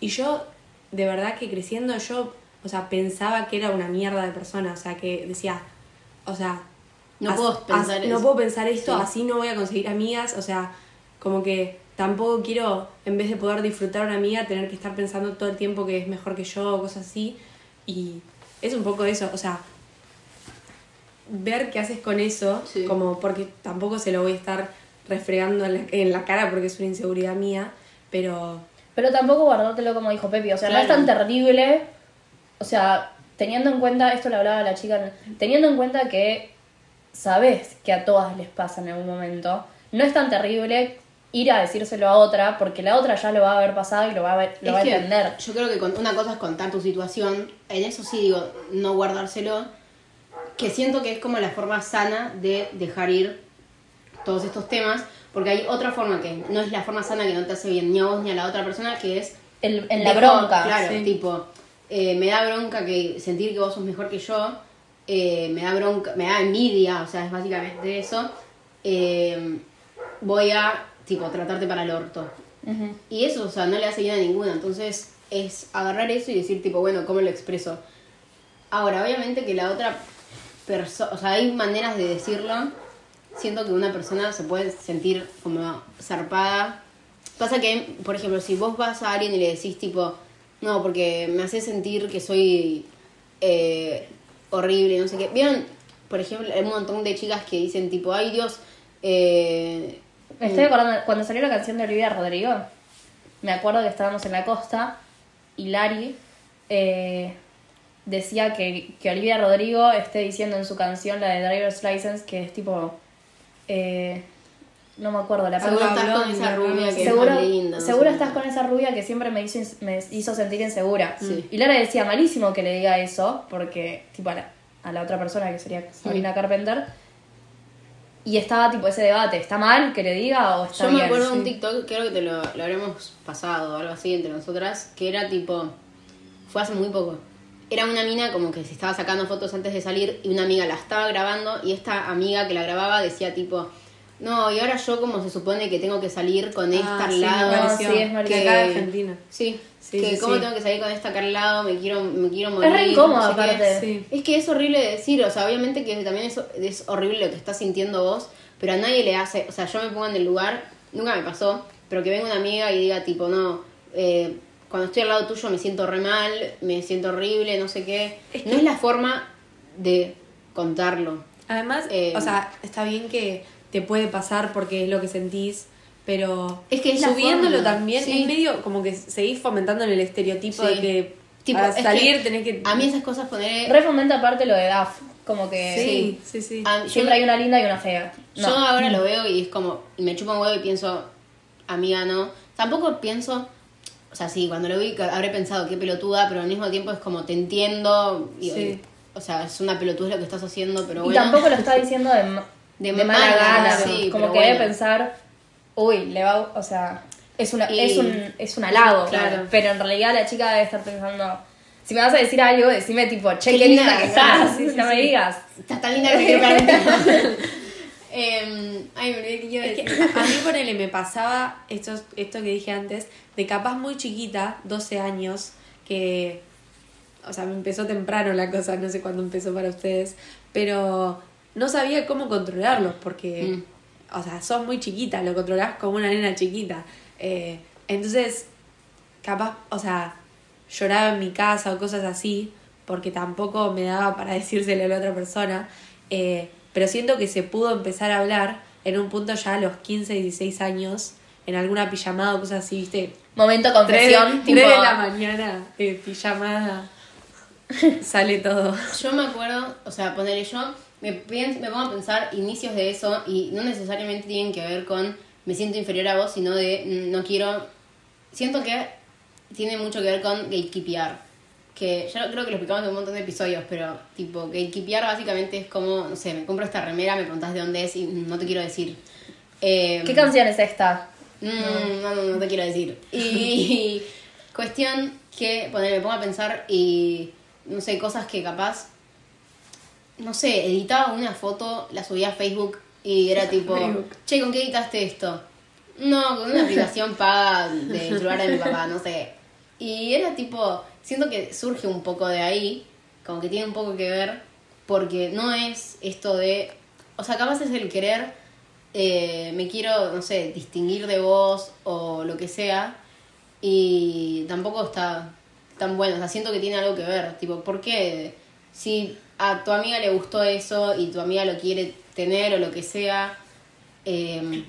y 0.00 0.08
yo 0.08 0.44
de 0.92 1.04
verdad 1.06 1.38
que 1.38 1.48
creciendo 1.48 1.96
yo, 1.98 2.34
o 2.64 2.68
sea, 2.68 2.88
pensaba 2.88 3.46
que 3.46 3.56
era 3.58 3.70
una 3.70 3.86
mierda 3.88 4.24
de 4.26 4.32
persona, 4.32 4.72
o 4.72 4.76
sea, 4.76 4.96
que 4.96 5.24
decía, 5.26 5.60
o 6.26 6.34
sea, 6.34 6.60
No 7.20 7.30
as- 7.30 7.36
puedo 7.36 7.50
as- 7.52 7.58
pensar 7.58 8.00
no 8.00 8.16
eso. 8.16 8.22
puedo 8.22 8.36
pensar 8.36 8.66
esto, 8.68 8.96
Sí. 8.96 9.02
así 9.02 9.22
no 9.24 9.36
voy 9.36 9.48
a 9.48 9.54
conseguir 9.54 9.88
amigas, 9.88 10.34
o 10.36 10.42
sea, 10.42 10.72
como 11.20 11.42
que 11.42 11.78
tampoco 11.96 12.42
quiero, 12.42 12.88
en 13.04 13.16
vez 13.18 13.30
de 13.30 13.36
poder 13.36 13.62
disfrutar 13.62 14.02
a 14.02 14.06
una 14.06 14.16
amiga, 14.16 14.46
tener 14.46 14.68
que 14.68 14.74
estar 14.74 14.94
pensando 14.94 15.32
todo 15.34 15.48
el 15.48 15.56
tiempo 15.56 15.86
que 15.86 15.98
es 15.98 16.08
mejor 16.08 16.34
que 16.34 16.44
yo 16.44 16.74
o 16.76 16.80
cosas 16.80 17.06
así. 17.06 17.36
Y 17.86 18.20
es 18.62 18.74
un 18.74 18.82
poco 18.82 19.04
eso, 19.04 19.30
o 19.32 19.36
sea, 19.36 19.58
ver 21.28 21.70
qué 21.70 21.78
haces 21.80 22.00
con 22.00 22.20
eso, 22.20 22.62
Sí. 22.66 22.84
como 22.84 23.18
porque 23.20 23.48
tampoco 23.62 23.98
se 23.98 24.12
lo 24.12 24.22
voy 24.22 24.32
a 24.32 24.36
estar 24.36 24.68
refregando 25.08 25.64
en 25.64 25.74
la, 25.74 25.80
en 25.90 26.12
la 26.12 26.24
cara 26.24 26.50
porque 26.50 26.66
es 26.66 26.78
una 26.78 26.88
inseguridad 26.88 27.34
mía, 27.34 27.72
pero 28.10 28.60
Pero 28.94 29.10
tampoco 29.10 29.44
guardártelo 29.44 29.94
como 29.94 30.10
dijo 30.10 30.30
Pepi, 30.30 30.52
o 30.52 30.58
sea, 30.58 30.70
no 30.70 30.78
es 30.78 30.88
tan 30.88 31.04
terrible, 31.06 31.82
o 32.58 32.64
sea, 32.64 33.12
teniendo 33.36 33.70
en 33.70 33.80
cuenta, 33.80 34.12
esto 34.12 34.28
lo 34.28 34.36
hablaba 34.36 34.62
la 34.62 34.74
chica, 34.74 35.12
teniendo 35.38 35.68
en 35.68 35.76
cuenta 35.76 36.08
que 36.08 36.50
sabes 37.12 37.76
que 37.84 37.92
a 37.92 38.04
todas 38.04 38.36
les 38.36 38.48
pasa 38.48 38.80
en 38.82 38.88
algún 38.88 39.06
momento, 39.06 39.64
no 39.92 40.04
es 40.04 40.12
tan 40.12 40.30
terrible 40.30 40.98
ir 41.34 41.50
a 41.50 41.60
decírselo 41.60 42.08
a 42.08 42.16
otra, 42.18 42.58
porque 42.58 42.80
la 42.82 42.96
otra 42.96 43.16
ya 43.16 43.32
lo 43.32 43.40
va 43.40 43.52
a 43.54 43.58
haber 43.58 43.74
pasado 43.74 44.08
y 44.10 44.14
lo 44.14 44.22
va 44.22 44.34
a, 44.34 44.36
ver- 44.36 44.56
lo 44.62 44.68
Es 44.70 44.74
va 44.74 44.78
a 44.78 44.82
que 44.84 44.94
entender. 44.94 45.36
Yo 45.38 45.52
creo 45.52 45.68
que 45.68 45.78
con- 45.78 45.96
una 45.98 46.14
cosa 46.14 46.32
es 46.32 46.38
contar 46.38 46.70
tu 46.70 46.80
situación, 46.80 47.50
en 47.68 47.82
eso 47.84 48.04
sí 48.04 48.18
digo, 48.20 48.42
no 48.70 48.94
guardárselo, 48.94 49.64
que 50.56 50.70
siento 50.70 51.02
que 51.02 51.10
es 51.12 51.18
como 51.18 51.38
la 51.40 51.50
forma 51.50 51.82
sana 51.82 52.32
de 52.40 52.68
dejar 52.72 53.10
ir 53.10 53.40
todos 54.24 54.44
estos 54.44 54.68
temas, 54.68 55.02
porque 55.32 55.50
hay 55.50 55.66
otra 55.68 55.90
forma 55.90 56.20
que 56.22 56.44
no 56.48 56.60
es 56.60 56.70
la 56.70 56.82
forma 56.82 57.02
sana 57.02 57.24
que 57.26 57.34
no 57.34 57.44
te 57.44 57.52
hace 57.54 57.68
bien 57.70 57.92
ni 57.92 57.98
a 57.98 58.06
vos 58.06 58.22
ni 58.22 58.30
a 58.30 58.34
la 58.34 58.46
otra 58.46 58.64
persona, 58.64 58.96
que 58.98 59.18
es... 59.18 59.34
El- 59.60 59.86
en 59.90 60.04
la 60.04 60.14
dejo- 60.14 60.20
bronca. 60.20 60.62
Claro, 60.62 60.88
sí. 60.92 61.02
tipo, 61.02 61.46
eh, 61.90 62.14
me 62.14 62.26
da 62.28 62.46
bronca 62.46 62.86
que 62.86 63.18
sentir 63.18 63.52
que 63.52 63.58
vos 63.58 63.74
sos 63.74 63.82
mejor 63.82 64.08
que 64.08 64.18
yo, 64.20 64.52
eh, 65.08 65.48
me 65.52 65.62
da 65.64 65.74
bronca, 65.74 66.12
me 66.16 66.26
da 66.28 66.40
envidia, 66.40 67.02
o 67.02 67.06
sea, 67.08 67.26
es 67.26 67.32
básicamente 67.32 67.98
eso. 67.98 68.30
eh, 68.84 69.58
voy 70.20 70.50
a, 70.52 70.84
tipo, 71.06 71.26
tratarte 71.26 71.66
para 71.66 71.82
el 71.82 71.90
orto. 71.90 72.28
Y 73.10 73.24
eso, 73.24 73.44
o 73.44 73.50
sea, 73.50 73.66
no 73.66 73.78
le 73.78 73.84
hace 73.84 74.02
bien 74.02 74.14
a 74.14 74.18
ninguna. 74.18 74.52
Entonces, 74.52 75.10
es 75.30 75.66
agarrar 75.72 76.10
eso 76.10 76.30
y 76.30 76.34
decir, 76.34 76.62
tipo, 76.62 76.80
bueno, 76.80 77.04
¿cómo 77.06 77.20
lo 77.20 77.28
expreso? 77.28 77.78
Ahora, 78.70 79.04
obviamente 79.04 79.44
que 79.44 79.54
la 79.54 79.70
otra 79.70 79.98
persona, 80.66 81.10
o 81.12 81.18
sea, 81.18 81.32
hay 81.32 81.52
maneras 81.52 81.96
de 81.96 82.08
decirlo. 82.08 82.72
Siento 83.36 83.64
que 83.64 83.72
una 83.72 83.92
persona 83.92 84.32
se 84.32 84.44
puede 84.44 84.70
sentir 84.70 85.28
como 85.42 85.82
zarpada. 86.00 86.82
Pasa 87.38 87.60
que, 87.60 87.96
por 88.04 88.14
ejemplo, 88.14 88.40
si 88.40 88.54
vos 88.54 88.76
vas 88.76 89.02
a 89.02 89.12
alguien 89.12 89.34
y 89.34 89.38
le 89.38 89.54
decís, 89.54 89.78
tipo, 89.78 90.14
no, 90.60 90.82
porque 90.82 91.28
me 91.28 91.42
hace 91.42 91.60
sentir 91.60 92.08
que 92.08 92.20
soy 92.20 92.86
eh, 93.40 94.08
horrible, 94.50 94.98
no 94.98 95.08
sé 95.08 95.18
qué. 95.18 95.28
¿Vieron? 95.28 95.64
Por 96.08 96.20
ejemplo, 96.20 96.48
hay 96.52 96.62
un 96.62 96.70
montón 96.70 97.02
de 97.04 97.14
chicas 97.14 97.44
que 97.44 97.58
dicen 97.58 97.90
tipo, 97.90 98.12
ay 98.12 98.30
Dios, 98.30 98.60
eh, 99.02 100.00
Me 100.40 100.46
estoy 100.46 100.64
acordando, 100.64 101.00
cuando 101.06 101.24
salió 101.24 101.42
la 101.42 101.48
canción 101.48 101.78
de 101.78 101.84
Olivia 101.84 102.08
Rodrigo, 102.10 102.54
me 103.42 103.52
acuerdo 103.52 103.82
que 103.82 103.88
estábamos 103.88 104.24
en 104.26 104.32
la 104.32 104.44
costa 104.44 104.96
y 105.56 105.68
Lari 105.68 106.16
eh, 106.68 107.34
decía 108.06 108.54
que, 108.54 108.94
que 109.00 109.10
Olivia 109.10 109.38
Rodrigo 109.38 109.90
esté 109.92 110.20
diciendo 110.20 110.56
en 110.56 110.64
su 110.64 110.76
canción, 110.76 111.20
la 111.20 111.28
de 111.28 111.46
Driver's 111.46 111.82
License, 111.82 112.24
que 112.24 112.42
es 112.42 112.52
tipo... 112.52 112.94
eh, 113.68 114.22
no 114.96 115.10
me 115.10 115.18
acuerdo 115.18 115.50
la 115.50 115.58
seguro 115.58 115.80
palabra. 115.80 116.02
estás 116.04 116.20
con 116.22 116.30
esa 116.30 116.54
rubia 116.56 116.86
que 116.94 117.04
Seguro, 117.04 117.22
es 117.32 117.36
tan 117.38 117.50
linda. 117.50 117.78
no 117.78 117.84
seguro 117.84 118.10
estás 118.10 118.30
con 118.30 118.44
esa 118.44 118.62
rubia 118.62 118.94
que 118.94 119.02
siempre 119.02 119.28
me 119.32 119.42
hizo, 119.42 119.58
me 119.80 119.98
hizo 120.12 120.34
sentir 120.36 120.60
insegura. 120.60 121.16
Sí. 121.18 121.48
Y 121.50 121.56
Lara 121.58 121.74
decía, 121.74 122.04
malísimo 122.04 122.52
que 122.52 122.62
le 122.62 122.76
diga 122.76 122.98
eso, 122.98 123.44
porque, 123.50 124.04
tipo, 124.14 124.30
a 124.30 124.34
la, 124.36 124.48
a 124.84 124.92
la 124.92 125.02
otra 125.02 125.18
persona, 125.18 125.50
que 125.50 125.58
sería 125.58 125.82
Sabrina 125.92 126.32
Carpenter, 126.32 126.84
y 128.24 128.38
estaba, 128.38 128.70
tipo, 128.70 128.86
ese 128.88 129.02
debate, 129.02 129.36
¿está 129.36 129.58
mal 129.58 129.92
que 129.92 130.02
le 130.02 130.14
diga 130.14 130.58
o 130.58 130.64
está 130.64 130.84
Yo 130.84 130.90
bien? 130.90 131.00
me 131.00 131.04
acuerdo 131.04 131.30
de 131.30 131.38
un. 131.38 131.44
TikTok, 131.44 131.86
creo 131.86 132.04
que 132.04 132.10
te 132.10 132.22
lo, 132.22 132.42
lo 132.42 132.62
habremos 132.62 133.12
pasado 133.26 133.74
o 133.74 133.76
algo 133.78 133.92
así 133.92 134.14
entre 134.14 134.32
nosotras, 134.32 134.92
que 134.96 135.08
era 135.08 135.28
tipo, 135.28 135.70
fue 136.48 136.62
hace 136.62 136.74
muy 136.74 136.88
poco. 136.88 137.18
Era 137.70 137.84
una 137.86 138.02
mina 138.04 138.32
como 138.32 138.50
que 138.50 138.62
se 138.64 138.72
estaba 138.72 138.94
sacando 138.94 139.26
fotos 139.26 139.52
antes 139.54 139.72
de 139.72 139.80
salir 139.80 140.20
y 140.22 140.28
una 140.30 140.44
amiga 140.44 140.66
la 140.66 140.74
estaba 140.74 141.08
grabando 141.08 141.60
y 141.64 141.72
esta 141.72 142.10
amiga 142.10 142.46
que 142.46 142.54
la 142.54 142.62
grababa 142.62 143.00
decía 143.00 143.34
tipo, 143.34 143.68
no, 144.20 144.50
y 144.50 144.58
ahora 144.60 144.76
yo 144.76 145.00
como 145.00 145.22
se 145.22 145.28
supone 145.30 145.68
que 145.68 145.78
tengo 145.80 146.00
que 146.00 146.08
salir 146.08 146.52
con 146.52 146.72
esta 146.72 146.98
Ah, 146.98 147.04
al 147.04 147.10
sí, 147.12 147.20
me 147.20 147.26
lado. 147.26 147.76
sí, 147.76 147.84
es. 147.84 148.26
Que 148.26 148.40
acá 148.40 148.54
de 148.56 148.62
Argentina. 148.62 149.18
Sí, 149.30 149.60
Sí, 149.80 150.00
que 150.00 150.10
sí, 150.14 150.18
cómo 150.18 150.36
tengo 150.40 150.54
que 150.54 150.62
salir 150.62 150.80
con 150.80 150.90
esta 150.90 151.10
acá 151.10 151.18
al 151.18 151.32
lado, 151.32 151.62
me 151.62 151.76
quiero, 151.78 152.02
me 152.02 152.30
quiero 152.30 152.50
morir. 152.52 152.70
re 152.72 152.88
incómodo, 152.88 153.20
no 153.20 153.28
sé 153.28 153.34
qué. 153.34 153.40
aparte. 153.42 153.80
Sí. 153.80 154.04
Es 154.10 154.22
que 154.22 154.36
es 154.36 154.48
horrible 154.48 154.78
de 154.80 154.90
decir, 154.92 155.22
o 155.22 155.30
sea, 155.30 155.46
obviamente 155.46 155.84
que 155.84 155.94
también 156.02 156.24
es, 156.26 156.40
es 156.58 156.84
horrible 156.88 157.20
lo 157.26 157.30
que 157.30 157.36
estás 157.36 157.58
sintiendo 157.58 158.02
vos, 158.02 158.28
pero 158.58 158.72
a 158.72 158.76
nadie 158.78 159.04
le 159.04 159.14
hace, 159.16 159.44
o 159.46 159.52
sea, 159.52 159.66
yo 159.66 159.82
me 159.82 159.90
pongo 159.90 160.06
en 160.06 160.16
el 160.16 160.24
lugar, 160.24 160.64
nunca 160.92 161.14
me 161.14 161.22
pasó, 161.22 161.66
pero 161.90 162.02
que 162.02 162.08
venga 162.10 162.24
una 162.26 162.36
amiga 162.36 162.72
y 162.72 162.78
diga 162.78 163.04
tipo, 163.04 163.28
no, 163.28 163.62
eh, 163.92 164.36
cuando 164.70 164.86
estoy 164.86 165.02
al 165.02 165.08
lado 165.10 165.26
tuyo 165.26 165.50
me 165.50 165.58
siento 165.58 165.86
re 165.86 166.00
mal, 166.00 166.32
me 166.62 166.80
siento 166.82 167.08
horrible, 167.10 167.58
no 167.58 167.68
sé 167.68 167.84
qué. 167.84 168.18
Es 168.32 168.46
No 168.46 168.54
es 168.54 168.62
la 168.62 168.76
forma 168.78 169.28
de 169.76 170.14
contarlo. 170.54 171.22
Además, 171.46 171.84
Eh, 171.90 172.14
o 172.16 172.20
sea, 172.22 172.50
está 172.62 172.84
bien 172.84 173.08
que 173.10 173.44
te 173.74 173.82
puede 173.82 174.06
pasar 174.06 174.52
porque 174.52 174.84
es 174.84 174.88
lo 174.88 175.00
que 175.00 175.08
sentís, 175.08 175.66
pero 176.06 176.62
Es 176.70 176.80
que 176.80 176.92
es 176.92 177.00
la 177.00 177.08
subiéndolo 177.08 177.56
forma, 177.56 177.64
también 177.72 178.04
sí. 178.04 178.20
es 178.22 178.26
medio 178.28 178.62
como 178.62 178.84
que 178.84 178.94
seguís 178.94 179.40
fomentando 179.40 179.82
en 179.82 179.90
el 179.90 179.98
estereotipo 179.98 180.62
Sí. 180.62 180.74
de 180.76 180.80
que 180.80 181.16
Tipo, 181.42 181.58
para 181.58 181.76
es 181.76 181.82
salir 181.82 182.18
que 182.18 182.22
tenés 182.22 182.44
que... 182.44 182.62
A 182.64 182.76
mí 182.76 182.84
esas 182.86 183.02
cosas 183.02 183.28
poner... 183.28 183.68
Re 183.70 183.82
fomenta 183.82 184.18
aparte 184.18 184.46
lo 184.46 184.54
de 184.54 184.66
DAF, 184.66 185.00
como 185.26 185.50
que 185.50 185.74
Sí, 185.76 186.20
sí, 186.24 186.40
sí. 186.40 186.62
a- 186.64 186.84
yo- 186.84 186.88
siempre 186.88 187.14
hay 187.16 187.24
una 187.24 187.36
linda 187.36 187.60
y 187.60 187.64
una 187.64 187.78
fea. 187.78 188.12
No. 188.36 188.48
Yo 188.48 188.56
ahora 188.56 188.88
lo 188.90 189.02
veo 189.02 189.26
y 189.26 189.40
es 189.42 189.48
como, 189.48 189.82
me 189.98 190.14
chupa 190.14 190.34
un 190.34 190.38
huevo 190.38 190.54
y 190.54 190.60
pienso, 190.60 191.04
amiga, 191.66 192.04
no. 192.04 192.28
Tampoco 192.56 193.00
pienso, 193.00 193.48
o 194.12 194.14
sea, 194.14 194.28
sí, 194.28 194.46
cuando 194.48 194.68
lo 194.68 194.78
vi 194.78 194.94
habré 194.98 195.30
pensado 195.30 195.68
qué 195.68 195.76
pelotuda, 195.76 196.28
pero 196.28 196.42
al 196.42 196.46
mismo 196.46 196.70
tiempo 196.70 196.92
es 196.92 196.98
como, 197.00 197.24
te 197.24 197.32
entiendo. 197.32 198.30
Y, 198.40 198.50
Sí. 198.50 198.80
O 199.16 199.20
sea, 199.20 199.44
es 199.46 199.60
una 199.60 199.78
pelotuda 199.78 200.10
lo 200.10 200.16
que 200.18 200.24
estás 200.24 200.42
haciendo, 200.42 200.86
pero 200.88 201.02
y 201.02 201.04
bueno. 201.04 201.20
tampoco 201.20 201.48
lo 201.48 201.54
está 201.56 201.76
diciendo 201.76 202.10
de, 202.12 202.40
De 202.78 202.92
de 202.92 203.04
mala 203.04 203.18
mala, 203.18 203.36
gana, 203.36 203.76
sí, 203.76 204.08
como 204.10 204.32
que 204.32 204.38
debe 204.40 204.52
bueno. 204.54 204.64
pensar, 204.66 205.16
uy, 205.76 206.06
le 206.06 206.24
va, 206.24 206.40
o 206.54 206.62
sea, 206.62 207.02
es, 207.38 207.52
una, 207.54 207.70
Y- 207.70 207.80
es, 207.80 207.98
un, 207.98 208.34
es 208.38 208.56
un 208.58 208.64
halago, 208.64 209.06
Claro. 209.06 209.46
pero 209.50 209.70
en 209.70 209.78
realidad 209.78 210.12
la 210.14 210.26
chica 210.26 210.50
debe 210.50 210.62
estar 210.64 210.82
pensando, 210.82 211.38
si 211.84 211.94
me 211.94 212.00
vas 212.00 212.14
a 212.14 212.18
decir 212.18 212.40
algo, 212.40 212.68
decime 212.68 213.06
tipo, 213.06 213.32
che, 213.38 213.52
Qué 213.52 213.58
qué, 213.58 213.68
linda, 213.68 213.82
linda 213.84 213.98
que 213.98 214.04
estás, 214.06 214.56
sí, 214.56 214.70
sí, 214.70 214.76
no 214.76 214.86
me 214.86 214.96
digas. 215.00 215.36
Estás 215.58 215.80
tan 215.80 215.94
linda 215.94 216.10
que 216.10 216.16
me 216.18 216.24
quiero 216.26 216.40
Em, 218.16 218.86
Ay, 218.94 219.10
me 219.12 219.18
olvidé 219.18 219.40
que 219.74 219.82
Es 219.82 219.88
decir. 219.98 220.10
a 220.16 220.22
mí 220.22 220.34
ponele, 220.44 220.74
me 220.74 220.86
pasaba 220.88 221.64
esto, 221.68 222.00
esto 222.16 222.38
que 222.42 222.50
dije 222.50 222.70
antes, 222.70 223.08
de 223.36 223.46
capaz 223.46 223.74
muy 223.74 223.96
chiquita, 223.96 224.58
12 224.64 225.00
años, 225.00 225.50
que, 225.86 226.40
o 227.26 227.32
sea, 227.32 227.44
me 227.44 227.54
empezó 227.54 227.86
temprano 227.86 228.32
la 228.32 228.50
cosa, 228.52 228.76
no 228.76 228.88
sé 228.88 229.00
cuándo 229.00 229.20
empezó 229.20 229.52
para 229.52 229.68
ustedes, 229.68 230.14
pero 230.52 231.20
no 231.54 231.68
sabía 231.68 232.06
cómo 232.06 232.28
controlarlos, 232.28 232.94
porque, 233.00 233.60
o 234.12 234.22
sea, 234.22 234.42
sos 234.42 234.64
muy 234.66 234.80
chiquita, 234.80 235.22
lo 235.22 235.34
controlás 235.34 235.76
como 235.78 235.96
una 235.96 236.08
nena 236.08 236.34
chiquita. 236.34 236.84
Eh, 237.18 237.60
entonces, 237.88 238.46
capaz, 239.22 239.56
o 239.70 239.78
sea, 239.78 240.16
lloraba 240.70 241.14
en 241.14 241.20
mi 241.20 241.30
casa 241.30 241.72
o 241.72 241.78
cosas 241.78 242.04
así, 242.04 242.52
porque 242.86 243.10
tampoco 243.10 243.72
me 243.72 243.84
daba 243.84 244.16
para 244.16 244.34
decírselo 244.40 244.84
a 244.84 244.88
la 244.88 244.98
otra 244.98 245.14
persona, 245.14 245.68
eh, 246.10 246.50
pero 246.72 246.88
siento 246.88 247.16
que 247.16 247.28
se 247.28 247.42
pudo 247.42 247.72
empezar 247.72 248.10
a 248.10 248.20
hablar 248.20 248.60
en 248.84 248.98
un 248.98 249.08
punto 249.08 249.34
ya 249.34 249.54
a 249.54 249.60
los 249.60 249.76
15, 249.78 250.12
16 250.12 250.60
años, 250.60 251.14
en 251.46 251.54
alguna 251.54 251.90
pijamada 251.90 252.34
o 252.34 252.40
cosas 252.40 252.64
así, 252.64 252.80
viste, 252.80 253.14
Momento 253.36 253.68
3 253.68 253.74
confesión, 253.74 254.44
tipo, 254.44 254.60
de 254.60 254.78
la 254.78 254.94
mañana, 254.94 255.66
eh, 255.76 256.00
pijamada, 256.04 256.88
sale 258.02 258.38
todo. 258.38 258.76
Yo 259.00 259.12
me 259.12 259.26
acuerdo, 259.26 259.74
o 259.84 259.90
sea, 259.90 260.14
ponerle 260.14 260.44
yo, 260.44 260.74
me, 261.00 261.12
pienso, 261.12 261.60
me 261.60 261.70
pongo 261.70 261.86
a 261.86 261.90
pensar 261.90 262.30
inicios 262.32 262.74
de 262.74 262.90
eso 262.90 263.22
y 263.26 263.50
no 263.52 263.62
necesariamente 263.62 264.26
tienen 264.26 264.52
que 264.52 264.60
ver 264.60 264.84
con 264.84 265.16
me 265.46 265.54
siento 265.54 265.78
inferior 265.78 266.08
a 266.08 266.16
vos, 266.16 266.32
sino 266.32 266.54
de 266.54 266.84
mm, 266.86 267.10
no 267.10 267.22
quiero. 267.22 267.66
Siento 268.32 268.62
que 268.62 268.86
tiene 269.54 269.76
mucho 269.76 270.00
que 270.00 270.10
ver 270.10 270.22
con 270.22 270.44
gatekeepear. 270.44 271.22
Que 271.74 272.08
ya 272.12 272.30
creo 272.30 272.44
que 272.44 272.52
lo 272.52 272.56
explicamos 272.56 272.84
en 272.84 272.90
un 272.90 272.94
montón 272.94 273.14
de 273.14 273.20
episodios, 273.20 273.64
pero 273.68 273.98
tipo, 274.16 274.46
gatekeepear 274.46 275.02
básicamente 275.02 275.58
es 275.58 275.66
como, 275.66 276.08
no 276.08 276.16
sé, 276.16 276.32
me 276.32 276.46
compro 276.46 276.64
esta 276.64 276.84
remera, 276.84 277.16
me 277.16 277.22
preguntás 277.22 277.52
de 277.52 277.60
dónde 277.60 277.84
es 277.84 277.96
y 277.96 278.06
no 278.06 278.38
te 278.38 278.46
quiero 278.46 278.60
decir. 278.60 278.96
Eh, 279.60 280.02
¿Qué 280.06 280.14
canción 280.14 280.46
es 280.46 280.58
esta? 280.58 281.08
Mm, 281.40 282.02
no, 282.02 282.14
no, 282.14 282.22
no 282.22 282.38
te 282.38 282.46
quiero 282.46 282.64
decir. 282.64 282.98
Y 283.10 284.02
cuestión 284.54 285.18
que, 285.36 285.68
poner, 285.72 285.92
me 285.92 286.00
pongo 286.00 286.14
a 286.14 286.20
pensar 286.20 286.64
y, 286.68 287.30
no 287.66 287.80
sé, 287.80 287.98
cosas 287.98 288.26
que 288.26 288.42
capaz, 288.42 288.88
no 290.18 290.34
sé, 290.34 290.66
editaba 290.66 291.12
una 291.12 291.32
foto, 291.32 291.88
la 291.92 292.04
subía 292.04 292.28
a 292.28 292.32
Facebook 292.32 292.78
y 293.02 293.30
era 293.30 293.48
tipo, 293.50 293.76
Facebook. 293.76 294.10
che, 294.26 294.40
¿con 294.40 294.52
qué 294.52 294.62
editaste 294.62 295.04
esto? 295.04 295.40
No, 295.98 296.36
con 296.36 296.50
una 296.50 296.62
aplicación 296.64 297.14
paga 297.14 297.68
del 297.68 298.00
celular 298.00 298.40
de 298.40 298.48
mi 298.48 298.58
papá, 298.58 298.86
no 298.86 298.98
sé. 298.98 299.32
Y 299.78 300.14
era 300.14 300.34
tipo, 300.34 300.82
siento 301.02 301.28
que 301.28 301.52
surge 301.52 301.86
un 301.86 302.02
poco 302.02 302.26
de 302.28 302.40
ahí, 302.40 302.86
como 303.24 303.40
que 303.40 303.48
tiene 303.48 303.66
un 303.66 303.72
poco 303.72 303.96
que 303.96 304.10
ver, 304.10 304.42
porque 304.86 305.30
no 305.30 305.52
es 305.52 305.98
esto 306.00 306.36
de, 306.36 306.72
o 307.16 307.24
sea, 307.24 307.36
capaz 307.36 307.60
es 307.60 307.70
el 307.70 307.88
querer, 307.88 308.34
eh, 308.92 309.52
me 309.54 309.68
quiero, 309.68 310.12
no 310.12 310.22
sé, 310.22 310.52
distinguir 310.52 311.06
de 311.06 311.18
vos 311.18 311.72
o 311.84 312.24
lo 312.24 312.36
que 312.36 312.48
sea, 312.48 312.96
y 313.60 314.44
tampoco 314.46 314.84
está 314.84 315.32
tan 315.78 315.96
bueno, 315.96 316.16
o 316.16 316.18
sea, 316.18 316.28
siento 316.28 316.52
que 316.52 316.60
tiene 316.60 316.76
algo 316.76 316.94
que 316.94 317.02
ver, 317.02 317.36
tipo, 317.38 317.64
¿por 317.64 317.80
qué? 317.80 318.34
Si 318.74 319.16
a 319.38 319.62
tu 319.64 319.70
amiga 319.70 319.98
le 320.00 320.10
gustó 320.10 320.42
eso 320.42 320.94
y 320.98 321.06
tu 321.06 321.20
amiga 321.20 321.44
lo 321.44 321.58
quiere 321.58 321.94
tener 322.14 322.54
o 322.54 322.58
lo 322.58 322.70
que 322.70 322.82
sea, 322.82 323.38
eh, 324.04 324.64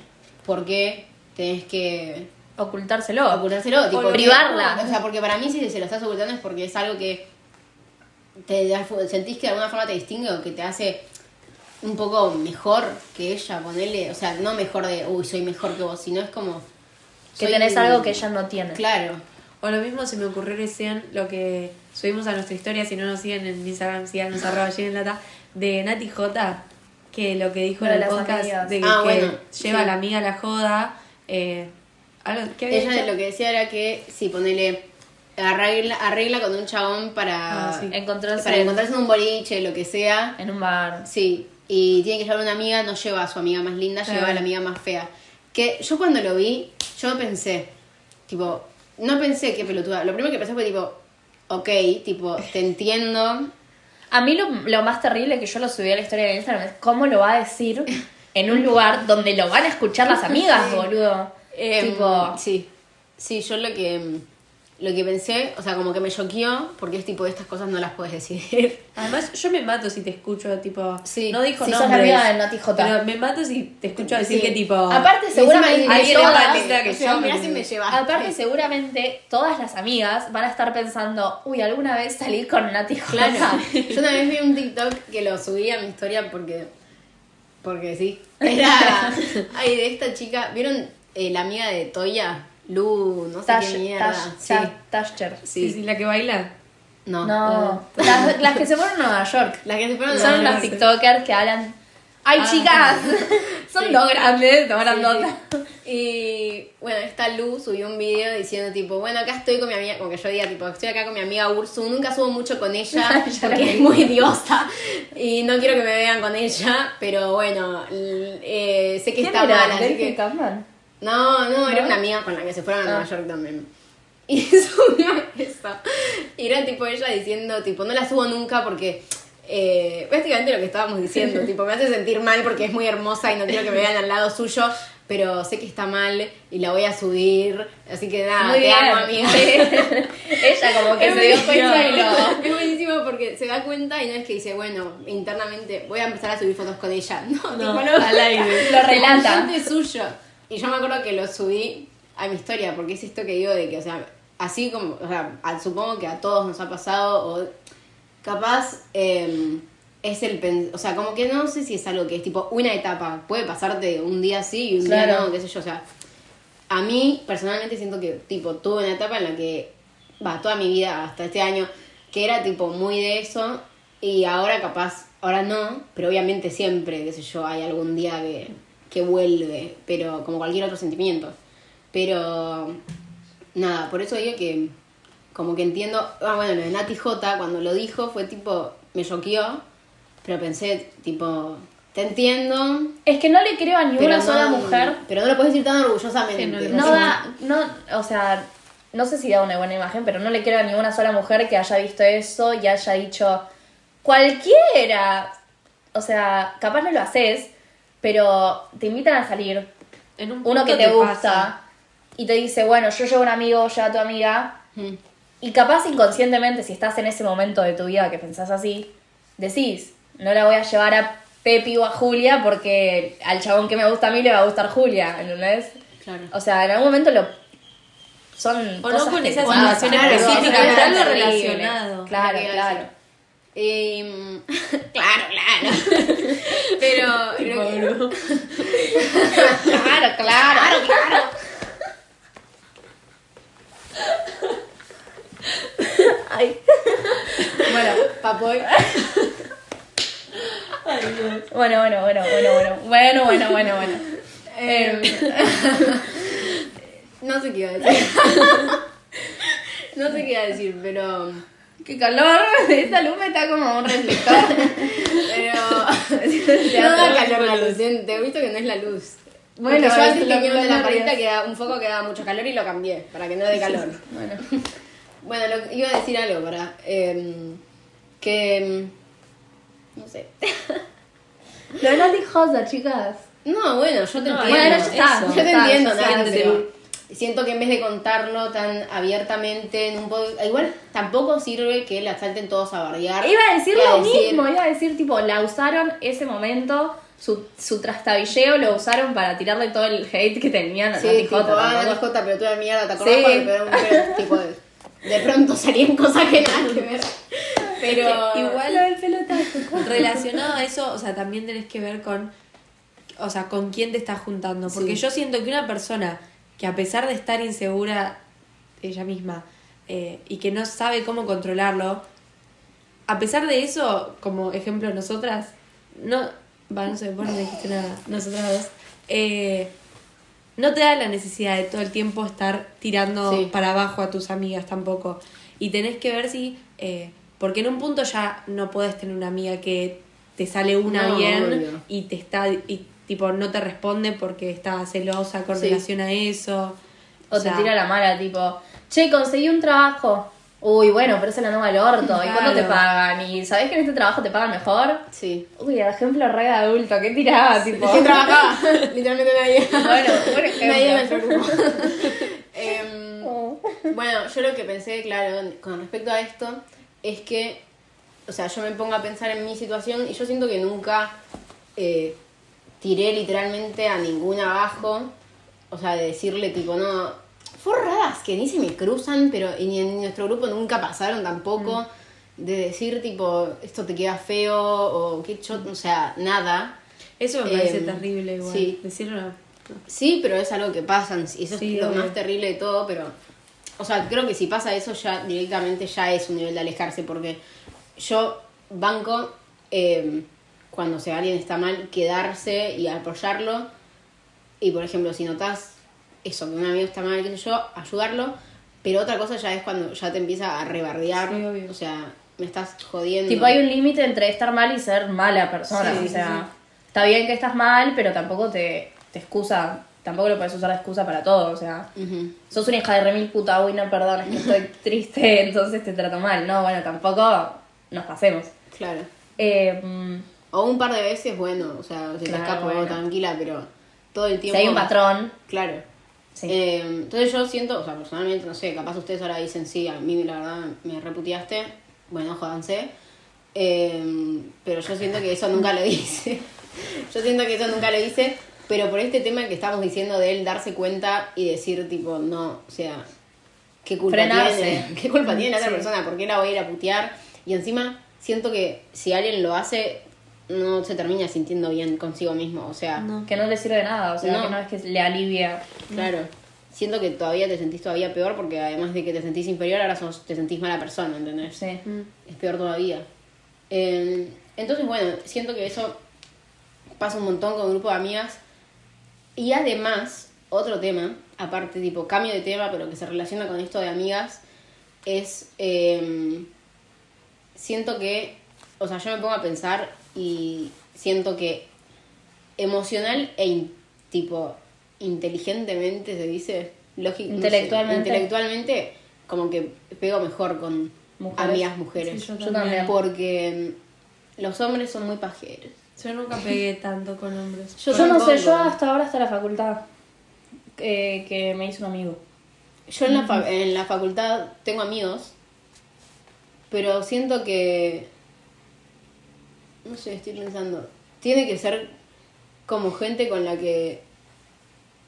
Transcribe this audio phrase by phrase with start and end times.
[0.46, 3.34] ¿por qué tenés que Ocultárselo.
[3.36, 3.90] ocultárselo?
[3.90, 4.80] Tipo, O privarla.
[4.84, 7.28] O sea, porque para mí si se lo estás ocultando es porque es algo que
[8.48, 11.02] te da- sentís que de alguna forma te distingue o que te hace
[11.82, 12.84] un poco mejor
[13.16, 16.30] que ella, ponerle, o sea, no mejor de, uy, soy mejor que vos, sino es
[16.30, 16.62] como...
[17.38, 18.74] que tenés un- algo que ella no tiene.
[18.74, 19.16] Claro.
[19.62, 23.06] O lo mismo se me ocurrió recién lo que subimos a nuestra historia, si no
[23.06, 25.20] nos siguen en Instagram, síganos arroba llenen lata,
[25.56, 26.64] de Nati J,
[27.12, 28.70] que lo que dijo en el podcast amigas.
[28.70, 29.70] de que, Ah, que bueno, lleva sí.
[29.70, 30.96] a la amiga a la joda.
[31.30, 31.68] Eh,
[32.26, 33.06] algo, ¿qué había Ella dicho?
[33.08, 34.84] lo que decía era que si ponele
[35.38, 37.90] arregla, arregla con un chabón para, Ah, sí.
[37.92, 41.06] Encontrarse para encontrarse en un boliche, lo que sea, en un bar.
[41.08, 44.20] Sí, y tiene que llevar una amiga, no lleva a su amiga más linda, Claro.
[44.20, 45.10] lleva a la amiga más fea.
[45.54, 47.68] Que yo cuando lo vi, yo pensé,
[48.28, 48.64] tipo,
[48.98, 50.04] no pensé que pelotuda.
[50.04, 50.94] Lo primero que pensé fue tipo,
[51.48, 51.70] ok,
[52.04, 53.50] tipo, te entiendo.
[54.12, 56.68] A mí lo, lo más terrible que yo lo subí a la historia de Instagram
[56.68, 57.84] es cómo lo va a decir
[58.34, 61.32] en un lugar donde lo van a escuchar las amigas, boludo.
[61.58, 62.70] Em, tipo, Sí,
[63.18, 64.20] sí, yo lo que,
[64.78, 67.80] lo que pensé, o sea, como que me choqueó, porque es tipo, estas cosas no
[67.80, 68.78] las puedes decidir.
[68.98, 71.00] Además, yo me mato si te escucho, tipo.
[71.06, 71.32] Sí.
[71.32, 72.02] No dijo Si sos nombres.
[72.02, 72.84] amiga de Nati J.
[72.84, 74.46] Pero me mato si te escucho decir Sí.
[74.48, 74.76] que, tipo.
[74.76, 77.96] Aparte, seguramente alguien todas- le Mira que o sea, yo mirá me- si me llevaste.
[77.98, 82.96] Aparte, seguramente todas las amigas van a estar pensando, uy, alguna vez salí con Nati
[83.00, 83.12] J.
[83.12, 83.34] Claro.
[83.74, 86.66] Yo una vez vi un TikTok que lo subí a mi historia porque.
[87.62, 88.20] Porque sí.
[88.42, 89.14] Era.
[89.56, 90.52] Ay, de esta chica.
[90.54, 92.46] ¿Vieron eh, la amiga de Toya?
[92.70, 94.12] Lu, no sé Tash, qué mierda.
[94.12, 94.54] Tash, sí.
[94.54, 95.38] Tash- Tasher.
[95.44, 96.50] Sí, sí, la que baila.
[97.06, 97.26] No.
[97.28, 99.60] No, las, las que se fueron a Nueva York.
[99.66, 100.62] Las que se fueron a Son las.
[100.62, 101.74] TikTokers que hablan.
[102.28, 102.98] ¡Ay, Ah, chicas!
[103.72, 103.94] Son Sí.
[103.94, 105.32] dos grandes, dos grandotas.
[105.52, 105.60] sí.
[105.88, 110.00] Y bueno, esta Lu subió un video diciendo tipo, bueno, acá estoy con mi amiga,
[110.00, 112.74] como que yo diga tipo, estoy acá con mi amiga Ursu, nunca subo mucho con
[112.74, 114.68] ella porque es muy diosa
[115.16, 119.46] y no quiero que me vean con ella, pero bueno, eh, sé que ¿Quién está
[119.46, 120.18] mal, así que...
[121.06, 123.10] No, no, era una amiga con la que se fueron a Nueva Ah.
[123.10, 123.66] York también.
[124.28, 125.70] Y subió eso.
[126.36, 129.04] Y era tipo ella diciendo, tipo, no la subo nunca porque.
[129.48, 133.32] Eh, básicamente lo que estábamos diciendo, tipo, me hace sentir mal porque es muy hermosa
[133.32, 134.64] y no quiero que me vean al lado suyo,
[135.08, 138.60] pero sé que está mal y la voy a subir, así que nada, Muy te
[138.62, 138.74] bien.
[138.74, 139.30] amo, amiga.
[139.38, 142.44] Ella como que Es se dio cuenta y lo...
[142.48, 146.06] Es buenísimo porque se da cuenta y no es que dice, bueno, internamente voy a
[146.06, 147.22] empezar a subir fotos con ella.
[147.30, 148.04] No, No, tipo, no.
[148.04, 148.72] al aire.
[148.72, 149.42] Lo relata.
[149.46, 150.04] Consciente suyo.
[150.50, 153.54] Y yo me acuerdo que lo subí a mi historia, porque es esto que digo
[153.54, 154.06] de que, o sea,
[154.38, 157.48] así como, o sea, supongo que a todos nos ha pasado, o
[158.22, 159.60] capaz eh,
[160.04, 162.74] es el, o sea, como que no sé si es algo que es tipo una
[162.74, 165.84] etapa, puede pasarte un día sí y un día no, qué sé yo, o sea,
[166.70, 169.72] a mí personalmente siento que tipo tuve una etapa en la que,
[170.26, 171.68] va, toda mi vida hasta este año,
[172.12, 173.62] que era tipo muy de eso
[174.02, 178.52] y ahora capaz, ahora no, pero obviamente siempre, qué sé yo, hay algún día que,
[178.96, 181.28] que vuelve, pero como cualquier otro sentimiento.
[181.92, 182.74] Pero
[183.54, 184.70] nada, por eso digo que
[185.34, 189.04] como que entiendo, ah bueno, lo de Nati J cuando lo dijo fue tipo, me
[189.04, 189.60] choqueó,
[190.26, 191.58] pero pensé tipo,
[191.94, 192.84] te entiendo.
[193.04, 194.96] Es que no le creo a ni una no- sola mujer.
[195.10, 196.68] Pero no lo puedes decir tan orgullosamente.
[196.70, 197.58] Sí, no da, no,
[198.00, 198.46] o sea,
[198.94, 201.50] no sé si da una buena imagen, pero no le creo a ninguna sola mujer
[201.50, 203.42] que haya visto eso y haya dicho,
[204.04, 205.34] cualquiera.
[205.94, 207.50] O sea, capaz no lo haces,
[208.06, 209.68] pero te invitan a salir,
[210.20, 211.62] En un uno que te gusta, pasa.
[212.18, 214.94] y te dice, bueno, yo llevo un amigo, lleva a tu amiga, Mm.
[215.42, 218.92] y capaz inconscientemente, si estás en ese momento de tu vida que pensás así,
[219.38, 223.76] decís, no la voy a llevar a Pepi o a Julia porque al chabón que
[223.76, 225.72] me gusta a mí le va a gustar Julia, ¿entendés?
[226.04, 226.22] Claro.
[226.32, 227.26] O sea, en algún momento lo.
[228.38, 228.56] Son.
[228.84, 232.06] O no cosas con algo relacionado.
[232.06, 232.80] Claro, claro.
[233.58, 234.42] Eh,
[234.94, 235.70] claro, claro.
[236.80, 237.08] Pero.
[237.96, 238.10] Bro.
[239.64, 240.86] Claro, claro.
[240.86, 241.24] claro.
[246.30, 246.60] Ay.
[247.72, 247.92] Bueno,
[248.22, 248.62] Papoy.
[251.54, 252.76] bueno, bueno, bueno, bueno, bueno.
[252.86, 254.00] Bueno, bueno, bueno, bueno.
[254.58, 255.02] Eh,
[257.22, 258.08] no sé qué iba a decir.
[259.96, 261.55] no sé qué iba a decir, pero.
[261.86, 262.40] Qué calor.
[262.70, 264.36] Esta luz me está como un reflector.
[265.36, 265.62] Pero.
[266.82, 268.04] no da calor la luz, ¿eh?
[268.06, 269.14] te he visto que no es la luz.
[269.58, 272.08] Bueno, Porque yo antes tenía que un de la que da un foco que daba
[272.08, 273.90] mucho calor y lo cambié para que no dé calor.
[274.12, 274.34] Bueno.
[275.22, 276.74] Bueno, lo, iba a decir algo para.
[276.86, 277.56] em,
[278.20, 278.58] que.
[278.58, 278.90] em,
[279.96, 280.26] no sé.
[281.82, 283.16] Lo de Josa, chicas.
[283.46, 284.50] No, bueno, yo te No, entiendo.
[284.50, 286.24] bueno, ya está, Yo te entiendo, está.
[286.26, 286.75] pero
[287.12, 292.02] siento que en vez de contarlo tan abiertamente en un podcast, igual tampoco sirve que
[292.02, 293.26] la salten todos a bardear.
[293.28, 297.46] Iba a decir lo decir- mismo, iba a decir tipo, la usaron ese momento, su,
[297.58, 301.38] su trastabilleo lo usaron para tirarle todo el hate que tenían a Sí, Nati tipo,
[301.38, 303.24] Jota, ah, tampoco- Nati Jota, pero tú de mierda, ¿te acordás Sí.
[303.24, 303.78] cuando
[304.18, 307.02] tipo, de, de pronto salían cosas que nada que ver.
[307.82, 309.60] Pero Igual del pelotazo.
[309.88, 312.32] relacionado a eso, o sea, también tenés que ver con,
[313.20, 314.70] o sea, con quién te estás juntando.
[314.70, 315.02] Porque Sí.
[315.04, 316.20] yo siento que una persona
[316.58, 318.20] que a pesar de estar insegura
[318.82, 319.44] ella misma
[319.88, 322.02] eh, y que no sabe cómo controlarlo,
[323.08, 325.50] a pesar de eso, como ejemplo nosotras,
[326.02, 326.22] no,
[326.76, 328.68] va, no sé, vos no dijiste nada, nosotras dos,
[329.08, 329.70] eh,
[330.58, 333.50] no te da la necesidad de todo el tiempo estar tirando Sí.
[333.52, 335.20] para abajo a tus amigas tampoco.
[335.60, 339.28] Y tenés que ver si, eh, porque en un punto ya no puedes tener una
[339.28, 340.02] amiga que
[340.38, 341.82] te sale una No, bien obvio.
[341.88, 345.70] y te está, y tipo no te responde porque está celosa con Sí.
[345.70, 346.76] relación a eso.
[347.30, 350.32] O, sea, te tira la mala, tipo, che, conseguí un trabajo.
[350.62, 352.20] Uy, bueno, pero se la noma al orto.
[352.24, 353.22] ¿Y cuánto te pagan?
[353.22, 355.00] ¿Y sabés que en este trabajo te pagan mejor?
[355.12, 355.48] sí.
[355.60, 357.64] Uy, ejemplo re de adulto, ¿qué tiraba?
[357.64, 357.92] Tipo.
[357.92, 358.58] ¿Quién trabajaba?
[358.96, 359.68] Literalmente nadie.
[359.72, 360.46] Bueno, buen
[361.02, 361.38] ejemplo.
[361.38, 361.56] Nadie.
[362.54, 363.60] Em, Oh.
[363.96, 366.48] Bueno, yo lo que pensé, claro, con respecto a esto,
[367.02, 367.60] es que,
[368.28, 371.12] o sea, yo me pongo a pensar en mi situación y yo siento que nunca
[371.76, 372.16] eh,
[372.86, 375.02] tiré literalmente a ninguna abajo,
[375.72, 377.10] o sea, de decirle tipo, no,
[377.64, 381.84] forradas que ni se me cruzan, pero y ni en nuestro grupo nunca pasaron tampoco,
[382.38, 386.80] de decir tipo, esto te queda feo, o qué chot, o sea, nada.
[387.20, 388.54] Eso me parece Em, terrible igual.
[388.54, 388.80] sí.
[388.84, 389.32] Decirlo no.
[389.88, 392.02] Sí, pero es algo que pasa, y eso Sí, es lo obvio.
[392.04, 393.06] más terrible de todo, pero...
[393.80, 397.02] O sea, creo que si pasa eso ya directamente ya es un nivel de alejarse,
[397.02, 397.40] porque
[397.98, 399.32] yo banco
[399.72, 400.22] eh,
[400.76, 403.68] cuando alguien está mal, quedarse y apoyarlo.
[404.60, 405.76] Y por ejemplo, si notas
[406.24, 408.34] eso, que un amigo está mal, qué sé yo, ayudarlo.
[408.84, 411.30] Pero otra cosa ya es cuando ya te empieza a rebardear.
[411.30, 411.68] Sí.
[411.70, 412.06] O sea,
[412.38, 413.30] me estás jodiendo.
[413.30, 415.92] Tipo, hay un límite entre estar mal y ser mala persona.
[415.92, 416.48] Sí, o sí, sea,
[416.88, 419.80] está bien que estás mal, pero tampoco te, te excusa.
[420.04, 421.52] Tampoco lo puedes usar de excusa para todo.
[421.52, 421.90] O sea,
[422.50, 425.94] sos una hija de remil puta, uy, no, perdón, es que estoy triste, entonces te
[425.94, 426.46] trato mal.
[426.46, 427.56] No, bueno, tampoco
[427.90, 428.46] nos pasemos.
[428.78, 429.02] Claro.
[429.38, 429.82] Eh,
[430.56, 432.86] O un par de veces, bueno, o sea, se te Claro, escapa bueno.
[432.86, 433.62] tranquila, pero
[434.14, 434.60] todo el si tiempo.
[434.60, 435.82] hay un patrón, Claro.
[436.34, 436.48] sí.
[436.50, 440.00] Eh, entonces yo siento, o sea, personalmente, no sé, capaz ustedes ahora dicen, sí, a
[440.00, 441.64] mí la verdad me reputeaste,
[442.10, 442.90] bueno, jódanse.
[443.54, 446.40] Eh, pero yo siento que eso nunca lo hice.
[447.14, 448.38] yo siento que eso nunca lo hice,
[448.68, 452.62] pero por este tema que estamos diciendo de él darse cuenta y decir, tipo, no,
[452.68, 453.06] o sea,
[453.84, 454.58] ¿qué culpa Frenarse.
[454.62, 454.86] tiene?
[455.02, 455.76] ¿Qué culpa tiene la otra Sí.
[455.76, 456.04] persona?
[456.06, 457.16] ¿Por qué la voy a ir a putear?
[457.46, 460.02] Y encima siento que si alguien lo hace,
[460.50, 463.00] no se termina sintiendo bien consigo mismo, o sea...
[463.00, 463.26] No.
[463.26, 464.44] que no le sirve de nada, o sea, No.
[464.44, 465.64] que no es que le alivia.
[465.90, 466.20] Claro.
[466.72, 469.96] Siento que todavía te sentís todavía peor porque además de que te sentís inferior, ahora
[469.96, 471.56] sos, te sentís mala persona, ¿entendés?
[471.56, 471.80] Sí.
[471.86, 472.02] Mm.
[472.30, 473.02] Es peor todavía.
[473.70, 474.28] Eh,
[474.58, 475.98] entonces, bueno, siento que eso
[477.00, 478.40] pasa un montón con un grupo de amigas.
[479.36, 483.80] Y además, otro tema, aparte, tipo, cambio de tema, pero que se relaciona con esto
[483.80, 484.42] de amigas,
[485.06, 485.50] es.
[485.58, 486.44] eh,
[487.56, 488.38] siento que.
[488.78, 491.66] O sea, yo me pongo a pensar y siento que
[492.58, 493.74] emocional e in-
[494.10, 494.56] tipo
[495.00, 498.10] inteligentemente se dice lógico Intelectualmente.
[498.10, 498.94] intelectualmente
[499.28, 501.50] como que pego mejor con Mujeres.
[501.52, 502.86] amigas mujeres Sí, yo Yo también.
[502.88, 503.74] porque
[504.38, 507.76] mm, los hombres son muy pajeros Yo nunca pegué tanto con hombres.
[507.84, 509.82] Yo Yo, no sé, yo hasta ahora hasta la facultad
[510.78, 512.18] eh, que me hizo un amigo.
[512.90, 515.32] yo en la, fa- en la facultad tengo amigos
[516.70, 518.08] pero siento que
[519.86, 520.88] no sé estoy pensando
[521.22, 521.90] tiene que ser
[522.66, 524.02] como gente con la que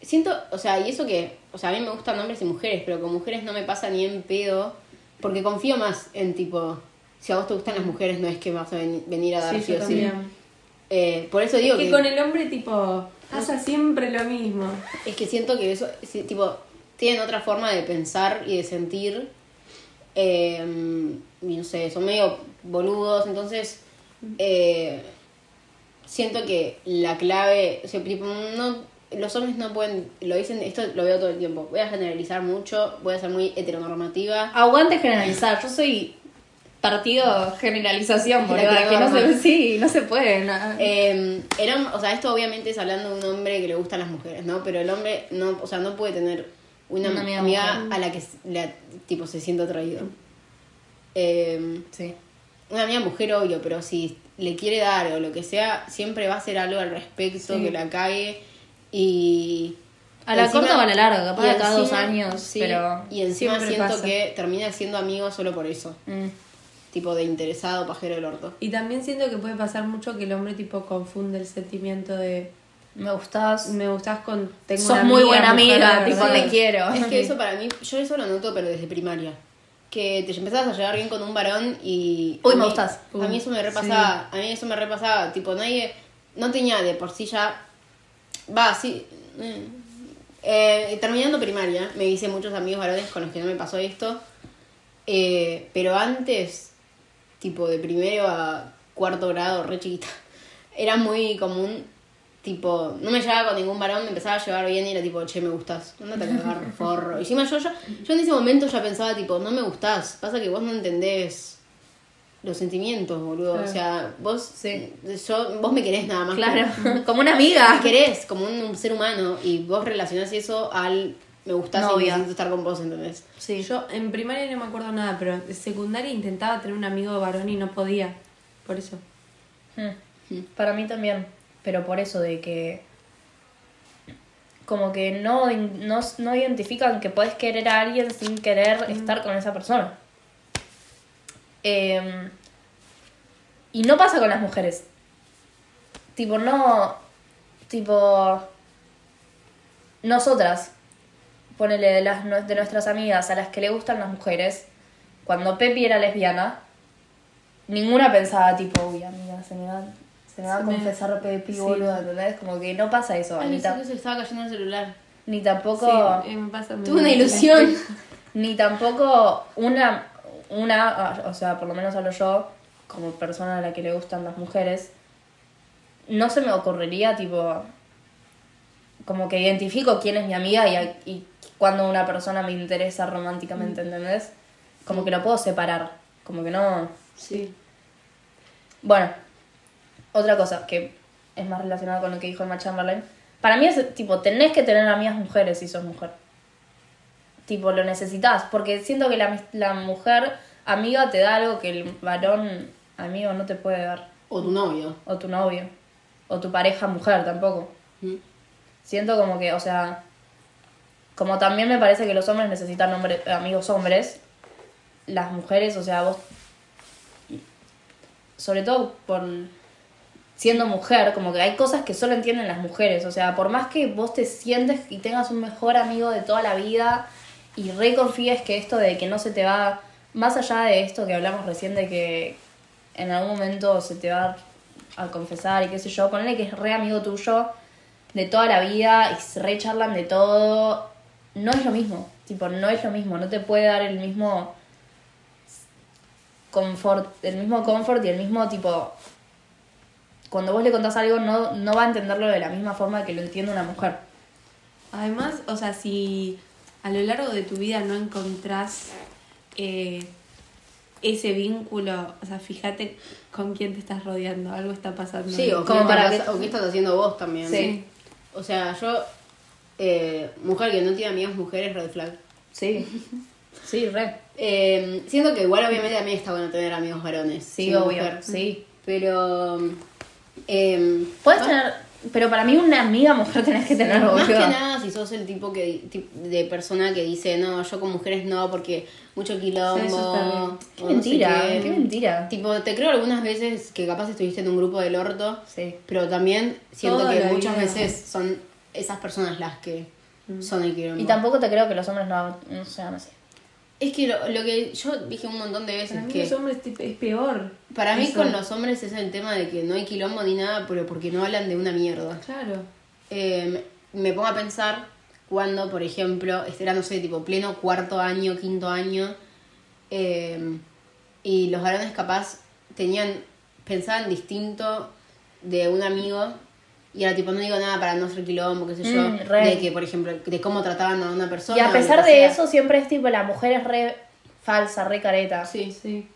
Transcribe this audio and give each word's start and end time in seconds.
siento 0.01 0.31
o 0.51 0.57
sea 0.57 0.79
y 0.85 0.89
eso 0.91 1.05
que 1.05 1.37
o 1.51 1.57
sea 1.57 1.69
a 1.69 1.73
mí 1.73 1.79
me 1.81 1.89
gustan 1.89 2.19
hombres 2.19 2.41
y 2.41 2.45
mujeres 2.45 2.83
pero 2.85 3.01
con 3.01 3.11
mujeres 3.13 3.43
no 3.43 3.53
me 3.53 3.63
pasa 3.63 3.89
ni 3.89 4.05
en 4.05 4.21
pedo 4.21 4.73
porque 5.21 5.41
confío 5.43 5.77
más 5.77 6.09
en 6.13 6.33
tipo 6.35 6.77
si 7.19 7.31
a 7.33 7.37
vos 7.37 7.47
te 7.47 7.55
gustan 7.55 7.75
las 7.75 7.85
mujeres 7.85 8.19
no 8.19 8.27
es 8.27 8.37
que 8.37 8.51
vas 8.51 8.71
a 8.73 8.77
ven- 8.77 9.03
venir 9.07 9.35
a 9.35 9.39
dar 9.41 9.55
Sí, 9.55 9.61
sí, 9.63 9.71
yo 9.73 9.77
o 9.79 9.81
sí 9.81 9.87
también. 9.87 10.37
Eh, 10.89 11.27
por 11.31 11.41
eso 11.41 11.57
digo 11.57 11.73
Es 11.73 11.79
que 11.79 11.85
que, 11.87 11.91
con 11.91 12.05
el 12.05 12.17
hombre, 12.19 12.45
tipo, 12.45 13.09
pasa 13.29 13.59
siempre 13.59 14.09
lo 14.11 14.23
mismo. 14.23 14.65
es 15.05 15.15
que 15.17 15.25
siento 15.25 15.57
que 15.59 15.71
eso 15.73 15.87
sí, 16.03 16.21
tipo 16.23 16.55
tienen 16.95 17.21
otra 17.21 17.41
forma 17.41 17.71
de 17.71 17.81
pensar 17.83 18.43
y 18.47 18.55
de 18.57 18.63
sentir 18.63 19.27
eh, 20.15 20.63
y 21.41 21.57
no 21.57 21.63
sé 21.63 21.89
son 21.91 22.05
medio 22.05 22.37
boludos 22.63 23.27
entonces 23.27 23.81
eh, 24.37 25.01
siento 26.05 26.45
que 26.45 26.79
la 26.85 27.17
clave 27.17 27.81
o 27.83 27.87
sea, 27.87 28.03
tipo, 28.03 28.25
no 28.25 28.77
los 29.17 29.35
hombres 29.35 29.55
no 29.57 29.73
pueden 29.73 30.09
lo 30.21 30.35
dicen 30.35 30.61
esto 30.61 30.81
lo 30.95 31.03
veo 31.03 31.17
todo 31.17 31.29
el 31.29 31.37
tiempo 31.37 31.67
voy 31.69 31.79
a 31.79 31.87
generalizar 31.87 32.41
mucho 32.41 32.99
voy 33.03 33.15
a 33.15 33.19
ser 33.19 33.29
muy 33.29 33.53
heteronormativa 33.55 34.51
Aguante 34.53 34.99
generalizar, 34.99 35.61
yo 35.61 35.69
soy 35.69 36.15
partido 36.81 37.51
generalización, 37.59 38.47
boludo. 38.47 38.69
que 38.89 38.99
no 38.99 39.11
se, 39.11 39.39
sí, 39.39 39.77
no 39.79 39.89
se 39.89 40.03
puede. 40.03 40.45
no. 40.45 40.53
Eh, 40.79 41.41
era, 41.57 41.91
o 41.93 41.99
sea, 41.99 42.13
esto 42.13 42.33
obviamente 42.33 42.69
es 42.69 42.77
hablando 42.77 43.09
de 43.09 43.19
un 43.19 43.35
hombre 43.35 43.61
que 43.61 43.67
le 43.67 43.75
gustan 43.75 43.99
las 43.99 44.09
mujeres, 44.09 44.45
¿no? 44.45 44.63
Pero 44.63 44.79
el 44.79 44.89
hombre 44.89 45.25
no, 45.31 45.59
o 45.61 45.67
sea, 45.67 45.79
no 45.79 45.95
puede 45.95 46.13
tener 46.13 46.49
una, 46.89 47.09
Una 47.09 47.39
amiga 47.39 47.85
a 47.89 47.99
la 47.99 48.11
que 48.11 48.21
tipo 49.07 49.27
se 49.27 49.41
siente 49.41 49.63
atraído. 49.63 50.01
Eh, 51.15 51.81
sí. 51.91 52.13
Una 52.69 52.83
amiga 52.83 52.99
mujer, 52.99 53.33
obvio, 53.33 53.61
pero 53.61 53.81
si 53.81 54.17
le 54.37 54.55
quiere 54.55 54.77
dar 54.79 55.11
o 55.13 55.19
lo 55.19 55.31
que 55.31 55.43
sea, 55.43 55.85
siempre 55.89 56.27
va 56.27 56.35
a 56.35 56.37
hacer 56.37 56.57
algo 56.57 56.79
al 56.79 56.89
respecto 56.91 57.55
Sí. 57.55 57.63
que 57.63 57.71
la 57.71 57.89
cague 57.89 58.41
y... 58.91 59.75
A 60.25 60.35
la 60.35 60.51
corta 60.51 60.77
o 60.77 60.81
a 60.81 60.85
la 60.85 60.93
larga, 60.95 61.23
capaz 61.23 61.43
de 61.43 61.55
cada 61.57 61.77
dos 61.77 61.93
años, 61.93 62.41
sí, 62.41 62.59
pero 62.59 63.05
Y 63.09 63.21
encima 63.21 63.57
siento 63.61 63.77
pasa. 63.77 64.03
que 64.03 64.33
termina 64.35 64.69
siendo 64.73 64.97
amigo 64.97 65.31
solo 65.31 65.53
por 65.53 65.65
eso. 65.65 65.95
Mm. 66.05 66.27
Tipo 66.91 67.15
de 67.15 67.23
interesado, 67.23 67.87
pajero 67.87 68.15
del 68.15 68.25
orto. 68.25 68.53
Y 68.59 68.69
también 68.69 69.05
siento 69.05 69.29
que 69.29 69.37
puede 69.37 69.55
pasar 69.55 69.83
mucho 69.87 70.17
que 70.17 70.25
el 70.25 70.33
hombre, 70.33 70.53
tipo, 70.53 70.85
confunde 70.85 71.37
el 71.39 71.45
sentimiento 71.45 72.17
de 72.17 72.51
Me 72.95 73.09
gustás. 73.13 73.69
me 73.69 73.87
gustás 73.87 74.19
con. 74.19 74.51
Tengo 74.65 74.81
Sos 74.81 74.91
una 74.91 75.03
muy 75.05 75.21
amiga, 75.21 75.27
buena 75.29 75.49
amiga, 75.51 76.05
tipo, 76.05 76.25
te 76.25 76.47
quiero. 76.49 76.89
Es 76.93 77.05
que 77.05 77.21
eso 77.21 77.37
para 77.37 77.53
mí, 77.53 77.69
yo 77.81 77.97
eso 77.97 78.17
lo 78.17 78.25
noto, 78.25 78.53
pero 78.53 78.67
desde 78.67 78.87
primaria. 78.87 79.31
Que 79.89 80.23
te 80.23 80.37
empezabas 80.37 80.67
a 80.67 80.77
llevar 80.77 80.95
bien 80.95 81.09
con 81.09 81.21
un 81.21 81.33
varón 81.33 81.77
y. 81.83 82.39
Uy, 82.43 82.53
a 82.53 82.55
me 82.57 82.65
gustás. 82.65 82.99
A 83.13 83.27
mí 83.27 83.37
eso 83.37 83.49
me 83.49 83.61
repasaba. 83.61 84.29
A 84.31 84.35
mí 84.35 84.51
eso 84.51 84.65
me 84.65 84.75
repasaba. 84.75 85.31
Tipo, 85.31 85.55
nadie. 85.55 85.93
No 86.35 86.51
tenía 86.51 86.81
de 86.81 86.93
por 86.93 87.11
sí 87.11 87.25
ya. 87.25 87.61
Va, 88.55 88.73
sí. 88.73 89.05
eh, 89.39 89.67
eh, 90.43 90.97
terminando 91.01 91.39
primaria, 91.39 91.91
me 91.95 92.05
hice 92.05 92.27
muchos 92.29 92.53
amigos 92.53 92.79
varones 92.79 93.09
con 93.09 93.23
los 93.23 93.31
que 93.31 93.39
no 93.39 93.45
me 93.45 93.55
pasó 93.55 93.77
esto. 93.77 94.19
Eh, 95.05 95.69
pero 95.73 95.95
antes, 95.95 96.71
tipo 97.39 97.67
de 97.67 97.79
primero 97.79 98.27
a 98.27 98.73
cuarto 98.93 99.29
grado, 99.29 99.63
re 99.63 99.79
chiquita, 99.79 100.07
era 100.77 100.97
muy 100.97 101.37
común, 101.37 101.85
tipo, 102.41 102.97
no 103.01 103.11
me 103.11 103.19
llevaba 103.21 103.49
con 103.49 103.57
ningún 103.57 103.77
varón, 103.79 104.03
me 104.03 104.09
empezaba 104.09 104.35
a 104.35 104.45
llevar 104.45 104.65
bien 104.67 104.85
y 104.85 104.91
era 104.91 105.01
tipo, 105.01 105.23
che, 105.25 105.41
me 105.41 105.49
gustás, 105.49 105.95
andate 106.01 106.23
a 106.25 106.37
cagar, 106.37 106.71
forro. 106.77 107.17
Y 107.17 107.21
encima 107.21 107.43
yo, 107.43 107.57
yo, 107.57 107.69
yo 108.03 108.13
en 108.13 108.19
ese 108.19 108.31
momento 108.31 108.67
ya 108.67 108.81
pensaba, 108.81 109.15
tipo, 109.15 109.37
no 109.39 109.51
me 109.51 109.61
gustás, 109.61 110.17
pasa 110.21 110.39
que 110.39 110.49
vos 110.49 110.61
no 110.61 110.71
entendés 110.71 111.57
los 112.43 112.55
sentimientos, 112.55 113.21
boludo. 113.21 113.53
Claro. 113.53 113.69
O 113.69 113.73
sea, 113.73 114.15
vos, 114.19 114.41
Sí. 114.55 114.93
yo, 115.27 115.59
vos 115.59 115.73
me 115.73 115.83
querés 115.83 116.07
nada 116.07 116.23
más. 116.23 116.35
Claro, 116.35 116.67
como- 116.81 117.03
como 117.05 117.21
una 117.21 117.33
amiga. 117.33 117.73
me 117.75 117.81
querés 117.81 118.25
como 118.25 118.45
un, 118.45 118.61
un 118.63 118.75
ser 118.77 118.93
humano 118.93 119.37
y 119.43 119.63
vos 119.63 119.83
relacionás 119.83 120.31
eso 120.31 120.71
al 120.71 121.15
me 121.43 121.53
gustás 121.53 121.83
y 121.83 121.87
Novia. 121.87 122.05
necesito 122.17 122.31
estar 122.31 122.49
con 122.49 122.63
vos, 122.63 122.79
¿entendés? 122.81 123.23
Sí. 123.37 123.63
Yo 123.63 123.87
en 123.91 124.11
primaria 124.11 124.49
no 124.51 124.57
me 124.57 124.65
acuerdo 124.65 124.91
nada, 124.91 125.17
pero 125.17 125.33
en 125.33 125.53
secundaria 125.55 126.11
intentaba 126.11 126.59
tener 126.61 126.75
un 126.77 126.83
amigo 126.83 127.19
varón 127.19 127.47
y 127.49 127.55
no 127.55 127.71
podía. 127.71 128.15
Por 128.65 128.77
eso. 128.77 128.97
Mm. 129.77 130.39
Para 130.55 130.73
mí 130.73 130.85
también, 130.87 131.25
pero 131.67 131.85
por 131.85 131.99
eso 131.99 132.21
de 132.21 132.39
que 132.39 132.81
como 134.65 134.93
que 134.93 135.19
no, 135.19 135.51
no, 135.51 135.99
no 136.17 136.33
identifican 136.33 137.01
que 137.01 137.09
puedes 137.09 137.33
querer 137.33 137.67
a 137.67 137.81
alguien 137.81 138.09
sin 138.09 138.37
querer 138.37 138.89
estar 138.89 139.21
con 139.21 139.35
esa 139.35 139.51
persona. 139.51 139.97
Em, 141.63 142.29
y 143.73 143.81
no 143.81 143.97
pasa 143.97 144.19
con 144.19 144.29
las 144.29 144.39
mujeres. 144.39 144.85
Tipo, 146.15 146.37
no. 146.37 146.95
Tipo. 147.67 148.41
Nosotras, 150.03 150.71
ponele 151.57 151.89
de, 151.89 152.01
las, 152.01 152.47
de 152.47 152.55
nuestras 152.55 152.87
amigas 152.87 153.29
a 153.29 153.35
las 153.35 153.49
que 153.49 153.59
le 153.59 153.71
gustan 153.71 153.99
las 153.99 154.07
mujeres, 154.07 154.67
cuando 155.25 155.57
Pepi 155.57 155.83
era 155.83 155.99
lesbiana, 155.99 156.61
ninguna 157.67 158.09
pensaba, 158.09 158.55
tipo, 158.55 158.87
uy, 158.87 159.03
amiga, 159.03 159.43
se 159.43 159.53
me 159.53 159.67
se 160.37 160.41
me 160.43 160.47
va 160.47 160.55
a 160.55 160.57
Se 160.59 160.63
me- 160.63 160.73
confesar 160.75 161.19
Pepi, 161.19 161.53
Sí. 161.53 161.59
boludo, 161.59 161.97
¿entendés? 161.97 162.35
Como 162.39 162.59
que 162.61 162.73
no 162.75 162.89
pasa 162.89 163.17
eso. 163.17 163.37
Ay, 163.41 163.49
ni, 163.49 163.59
ta- 163.59 163.75
que 163.77 163.83
se 163.83 163.93
estaba 163.95 164.17
cayendo 164.21 164.43
el 164.43 164.49
celular. 164.49 164.93
ni 165.25 165.41
tampoco. 165.41 166.21
Sí, 166.23 166.29
eh, 166.31 166.37
me 166.37 166.49
pasa 166.49 166.75
Tuve 166.85 167.01
una 167.01 167.09
ilusión. 167.09 167.75
ni 168.33 168.55
tampoco 168.55 169.45
una, 169.57 170.07
una, 170.49 171.23
o 171.25 171.33
sea, 171.33 171.59
por 171.59 171.67
lo 171.67 171.73
menos 171.73 171.93
hablo 171.95 172.11
yo, 172.11 172.49
como 172.87 173.11
persona 173.11 173.57
a 173.57 173.61
la 173.61 173.73
que 173.73 173.81
le 173.81 173.91
gustan 173.93 174.23
las 174.23 174.37
mujeres, 174.37 174.91
no 176.07 176.29
se 176.29 176.39
me 176.41 176.53
ocurriría, 176.53 177.17
tipo, 177.17 177.63
como 179.05 179.27
que 179.27 179.39
identifico 179.41 179.99
quién 179.99 180.15
es 180.17 180.25
mi 180.27 180.33
amiga 180.33 180.67
y, 180.67 180.95
y 181.05 181.27
cuando 181.57 181.89
una 181.89 182.05
persona 182.05 182.43
me 182.43 182.51
interesa 182.51 183.05
románticamente, 183.07 183.81
¿entendés? 183.81 184.31
Como 184.85 185.03
que 185.03 185.11
lo 185.11 185.23
puedo 185.23 185.37
separar, 185.37 185.91
como 186.23 186.43
que 186.43 186.51
no... 186.51 186.87
Sí. 187.17 187.53
Bueno, 188.81 189.09
otra 190.17 190.37
cosa 190.37 190.65
que 190.67 190.95
es 191.35 191.47
más 191.47 191.61
relacionada 191.61 192.01
con 192.01 192.11
lo 192.11 192.19
que 192.19 192.27
dijo 192.27 192.43
Emma 192.43 192.57
Chamberlain. 192.57 193.03
Para 193.41 193.57
mí 193.57 193.65
es 193.67 193.93
tipo, 193.95 194.19
tenés 194.21 194.51
que 194.51 194.63
tener 194.63 194.87
amigas 194.87 195.15
mujeres 195.15 195.59
si 195.59 195.67
sos 195.67 195.83
mujer. 195.83 196.09
Tipo, 197.45 197.71
lo 197.71 197.83
necesitas. 197.83 198.43
Porque 198.51 198.81
siento 198.81 199.09
que 199.09 199.17
la, 199.17 199.41
la 199.53 199.73
mujer 199.73 200.33
amiga 200.65 201.09
te 201.09 201.19
da 201.19 201.35
algo 201.35 201.59
que 201.59 201.69
el 201.69 201.83
varón 202.01 202.71
amigo 202.97 203.33
no 203.33 203.45
te 203.45 203.55
puede 203.55 203.83
dar. 203.85 204.09
O 204.29 204.41
tu 204.41 204.51
novio. 204.51 204.95
O 205.05 205.17
tu 205.17 205.27
novio. 205.27 205.69
O 206.27 206.39
tu 206.39 206.51
pareja 206.51 206.87
mujer 206.87 207.23
tampoco. 207.23 207.71
Mm. 208.01 208.15
Siento 208.83 209.17
como 209.17 209.37
que, 209.39 209.53
o 209.53 209.59
sea, 209.59 210.03
como 211.15 211.37
también 211.37 211.69
me 211.69 211.77
parece 211.77 212.05
que 212.07 212.13
los 212.13 212.27
hombres 212.29 212.49
necesitan 212.49 212.93
hombre- 212.93 213.21
amigos 213.31 213.69
hombres, 213.69 214.19
las 215.05 215.31
mujeres, 215.31 215.77
o 215.77 215.83
sea, 215.83 216.03
vos, 216.03 216.17
sobre 218.37 218.61
todo 218.63 218.93
por 219.05 219.23
siendo 220.37 220.67
mujer, 220.67 221.13
como 221.13 221.33
que 221.33 221.41
hay 221.41 221.55
cosas 221.55 221.83
que 221.83 221.95
solo 221.95 222.13
entienden 222.13 222.47
las 222.47 222.59
mujeres, 222.59 223.05
o 223.05 223.11
sea, 223.11 223.35
por 223.35 223.49
más 223.49 223.67
que 223.67 223.87
vos 223.87 224.13
te 224.13 224.23
sientes 224.23 224.81
y 224.89 224.99
tengas 224.99 225.31
un 225.31 225.41
mejor 225.41 225.75
amigo 225.75 226.11
de 226.11 226.21
toda 226.21 226.43
la 226.43 226.53
vida 226.53 227.07
y 227.55 227.71
reconfíes 227.71 228.43
que 228.43 228.57
esto 228.57 228.77
de 228.77 228.97
que 228.99 229.07
no 229.07 229.17
se 229.17 229.31
te 229.31 229.43
va, 229.43 229.81
más 230.13 230.37
allá 230.37 230.61
de 230.61 230.83
esto 230.83 231.07
que 231.07 231.15
hablamos 231.15 231.45
recién 231.47 231.73
de 231.73 231.89
que 231.89 232.37
en 232.93 233.11
algún 233.11 233.33
momento 233.33 233.81
se 233.81 233.95
te 233.95 234.11
va 234.11 234.37
a 234.95 235.07
confesar 235.07 235.63
y 235.63 235.69
qué 235.69 235.79
sé 235.79 235.89
yo, 235.89 236.11
ponle 236.11 236.37
que 236.37 236.43
es 236.43 236.53
re 236.53 236.71
amigo 236.71 237.01
tuyo 237.01 237.47
de 238.13 238.25
toda 238.25 238.45
la 238.45 238.59
vida 238.61 239.11
y 239.11 239.39
re 239.39 239.57
charlan 239.57 239.95
de 239.95 240.03
todo, 240.03 240.87
no 241.33 241.51
es 241.51 241.65
lo 241.65 241.71
mismo, 241.71 242.09
tipo, 242.27 242.47
no 242.47 242.69
es 242.69 242.83
lo 242.83 242.91
mismo, 242.91 243.17
no 243.17 243.27
te 243.27 243.39
puede 243.39 243.65
dar 243.65 243.81
el 243.81 243.99
mismo 243.99 244.53
confort, 246.51 247.07
el 247.23 247.37
mismo 247.37 247.63
confort 247.63 248.05
y 248.05 248.09
el 248.09 248.17
mismo 248.17 248.47
tipo 248.47 248.93
cuando 250.29 250.53
vos 250.53 250.63
le 250.63 250.71
contás 250.71 250.95
algo 250.97 251.19
no, 251.19 251.53
no 251.55 251.73
va 251.73 251.83
a 251.83 251.87
entenderlo 251.87 252.27
de 252.27 252.39
la 252.39 252.49
misma 252.49 252.73
forma 252.73 253.05
que 253.05 253.13
lo 253.13 253.21
entiende 253.21 253.51
una 253.51 253.63
mujer. 253.63 253.97
Además, 254.91 255.35
o 255.47 255.55
sea, 255.57 255.73
si 255.73 256.37
a 256.83 256.89
lo 256.89 256.99
largo 257.01 257.29
de 257.29 257.43
tu 257.43 257.55
vida 257.55 257.79
no 257.81 257.93
encontrás 257.95 258.89
eh, 259.57 260.03
ese 261.01 261.33
vínculo, 261.33 262.13
o 262.21 262.25
sea, 262.25 262.39
fíjate 262.39 262.97
con 263.31 263.53
quién 263.55 263.73
te 263.73 263.79
estás 263.79 264.03
rodeando, 264.03 264.51
algo 264.51 264.71
está 264.71 264.95
pasando. 264.95 265.31
Sí, 265.35 265.51
o, 265.51 265.63
Como 265.65 265.81
qué 265.81 265.85
para 265.87 266.11
estás- 266.11 266.25
que- 266.25 266.29
o 266.35 266.39
qué 266.39 266.45
estás 266.45 266.63
haciendo 266.63 266.95
vos 266.95 267.17
también. 267.17 267.49
Sí. 267.49 267.83
O 268.33 268.43
sea, 268.43 268.77
yo, 268.79 269.03
eh, 269.77 270.29
mujer 270.43 270.71
que 270.71 270.81
no 270.81 270.93
tiene 270.93 271.11
amigas 271.11 271.35
mujeres, 271.35 271.73
red 271.73 271.89
flag. 271.91 272.17
Sí, 272.51 272.85
sí, 273.65 273.87
re. 273.89 274.15
Eh, 274.37 275.03
siento 275.07 275.33
que 275.33 275.43
igual 275.43 275.65
obviamente 275.65 275.95
también 275.95 276.17
está 276.17 276.31
bueno 276.31 276.49
tener 276.49 276.73
amigos 276.73 277.01
varones. 277.03 277.43
Sí, 277.43 277.73
obvio, 277.75 278.03
mujer. 278.03 278.19
sí. 278.23 278.63
Pero... 278.85 279.59
Eh, 280.47 281.05
Puedes 281.23 281.41
tener, 281.41 281.73
pero 282.13 282.29
para 282.29 282.43
mí 282.45 282.55
una 282.57 282.81
amiga 282.81 283.13
mujer 283.13 283.43
tenés 283.43 283.65
que 283.67 283.75
tener, 283.75 283.99
Más 284.01 284.11
boludo. 284.11 284.27
que 284.27 284.33
nada 284.33 284.79
si 284.81 284.91
sos 284.91 285.11
el 285.11 285.25
tipo 285.25 285.51
que 285.51 285.83
de 286.13 286.45
persona 286.45 286.93
que 286.93 287.03
dice, 287.03 287.37
no, 287.37 287.61
yo 287.63 287.79
con 287.79 287.91
mujeres 287.91 288.25
no, 288.25 288.49
porque 288.51 288.87
mucho 289.15 289.39
quilombo. 289.39 289.79
Sí, 289.79 289.87
eso 289.87 290.13
está 290.13 290.25
bien. 290.25 290.41
o 290.41 290.57
Qué 290.75 290.81
no 290.83 290.87
sé 290.87 290.93
mentira, 290.93 291.41
qué. 291.47 291.59
qué 291.63 291.69
mentira. 291.71 292.29
Tipo, 292.29 292.61
te 292.61 292.75
creo 292.75 292.91
algunas 292.91 293.23
veces 293.23 293.71
que 293.73 293.87
capaz 293.87 294.09
estuviste 294.09 294.41
en 294.41 294.47
un 294.49 294.57
grupo 294.57 294.79
del 294.79 294.95
orto, 294.95 295.39
Sí. 295.47 295.75
pero 295.85 296.07
también 296.07 296.57
siento 296.71 296.99
Toda 296.99 297.13
que 297.13 297.23
muchas 297.25 297.55
vida. 297.55 297.63
veces 297.65 298.05
son 298.09 298.37
esas 298.73 298.97
personas 298.99 299.39
las 299.39 299.57
que 299.57 299.85
son 300.39 300.63
el 300.63 300.75
quilombo. 300.75 301.01
Y 301.01 301.05
tampoco 301.05 301.39
te 301.39 301.49
creo 301.49 301.67
que 301.67 301.73
los 301.75 301.87
hombres 301.89 302.07
no, 302.07 302.37
no 302.49 302.63
sean 302.65 302.93
así. 302.93 303.09
Es 303.79 303.93
que 303.93 304.07
lo, 304.07 304.27
lo 304.29 304.43
que 304.43 304.73
yo 304.73 304.97
dije 305.07 305.27
un 305.27 305.37
montón 305.37 305.65
de 305.67 305.75
veces 305.77 305.91
Para 305.97 306.07
mí 306.07 306.13
que 306.13 306.23
los 306.23 306.31
hombres 306.31 306.57
es 306.79 306.97
peor. 306.97 307.51
para 307.75 307.95
mí 307.95 308.05
Eso. 308.05 308.15
con 308.15 308.31
los 308.31 308.51
hombres 308.51 308.81
es 308.81 308.91
el 308.93 309.11
tema 309.11 309.33
de 309.33 309.49
que 309.49 309.63
no 309.63 309.75
hay 309.75 309.85
quilombo 309.85 310.23
ni 310.23 310.33
nada, 310.33 310.65
pero 310.67 310.85
porque 310.87 311.11
no 311.11 311.23
hablan 311.23 311.47
de 311.47 311.55
una 311.55 311.71
mierda. 311.71 312.19
Claro. 312.25 312.63
Eh, 313.11 313.63
me 313.93 314.13
pongo 314.13 314.27
a 314.27 314.33
pensar 314.35 314.87
cuando, 315.29 315.69
por 315.69 315.83
ejemplo, 315.83 316.43
este 316.45 316.63
era, 316.63 316.73
no 316.73 316.81
sé, 316.81 316.99
tipo 316.99 317.23
pleno 317.23 317.55
cuarto 317.57 317.99
año, 317.99 318.35
quinto 318.37 318.67
año, 318.67 319.13
eh, 319.91 320.57
y 321.23 321.49
los 321.49 321.61
varones 321.61 321.91
capaz 321.91 322.39
tenían, 322.75 323.13
pensaban 323.65 324.09
distinto 324.09 324.89
de 325.41 325.69
un 325.69 325.83
amigo, 325.83 326.33
y 326.97 327.03
era 327.03 327.15
tipo, 327.15 327.31
no 327.31 327.39
digo 327.39 327.57
nada 327.59 327.79
para 327.79 327.93
no 327.95 328.07
hacer 328.07 328.25
quilombo, 328.25 328.65
qué 328.67 328.75
sé 328.75 328.83
yo, 328.93 329.01
Mm, 329.01 329.19
re. 329.27 329.45
de 329.45 329.59
que, 329.59 329.71
por 329.71 329.83
ejemplo, 329.83 330.11
de 330.25 330.41
cómo 330.41 330.63
trataban 330.63 331.01
a 331.03 331.11
una 331.11 331.29
persona. 331.29 331.57
Y 331.57 331.61
a 331.61 331.71
pesar 331.71 332.03
de 332.03 332.11
sea. 332.11 332.27
eso, 332.31 332.47
siempre 332.47 332.79
es 332.79 332.87
tipo, 332.87 333.07
la 333.09 333.23
mujer 333.23 333.51
es 333.53 333.63
re 333.63 333.95
falsa, 334.43 334.83
re 334.85 334.99
careta. 335.01 335.45
Sí. 335.45 335.71
Sí. 335.71 336.07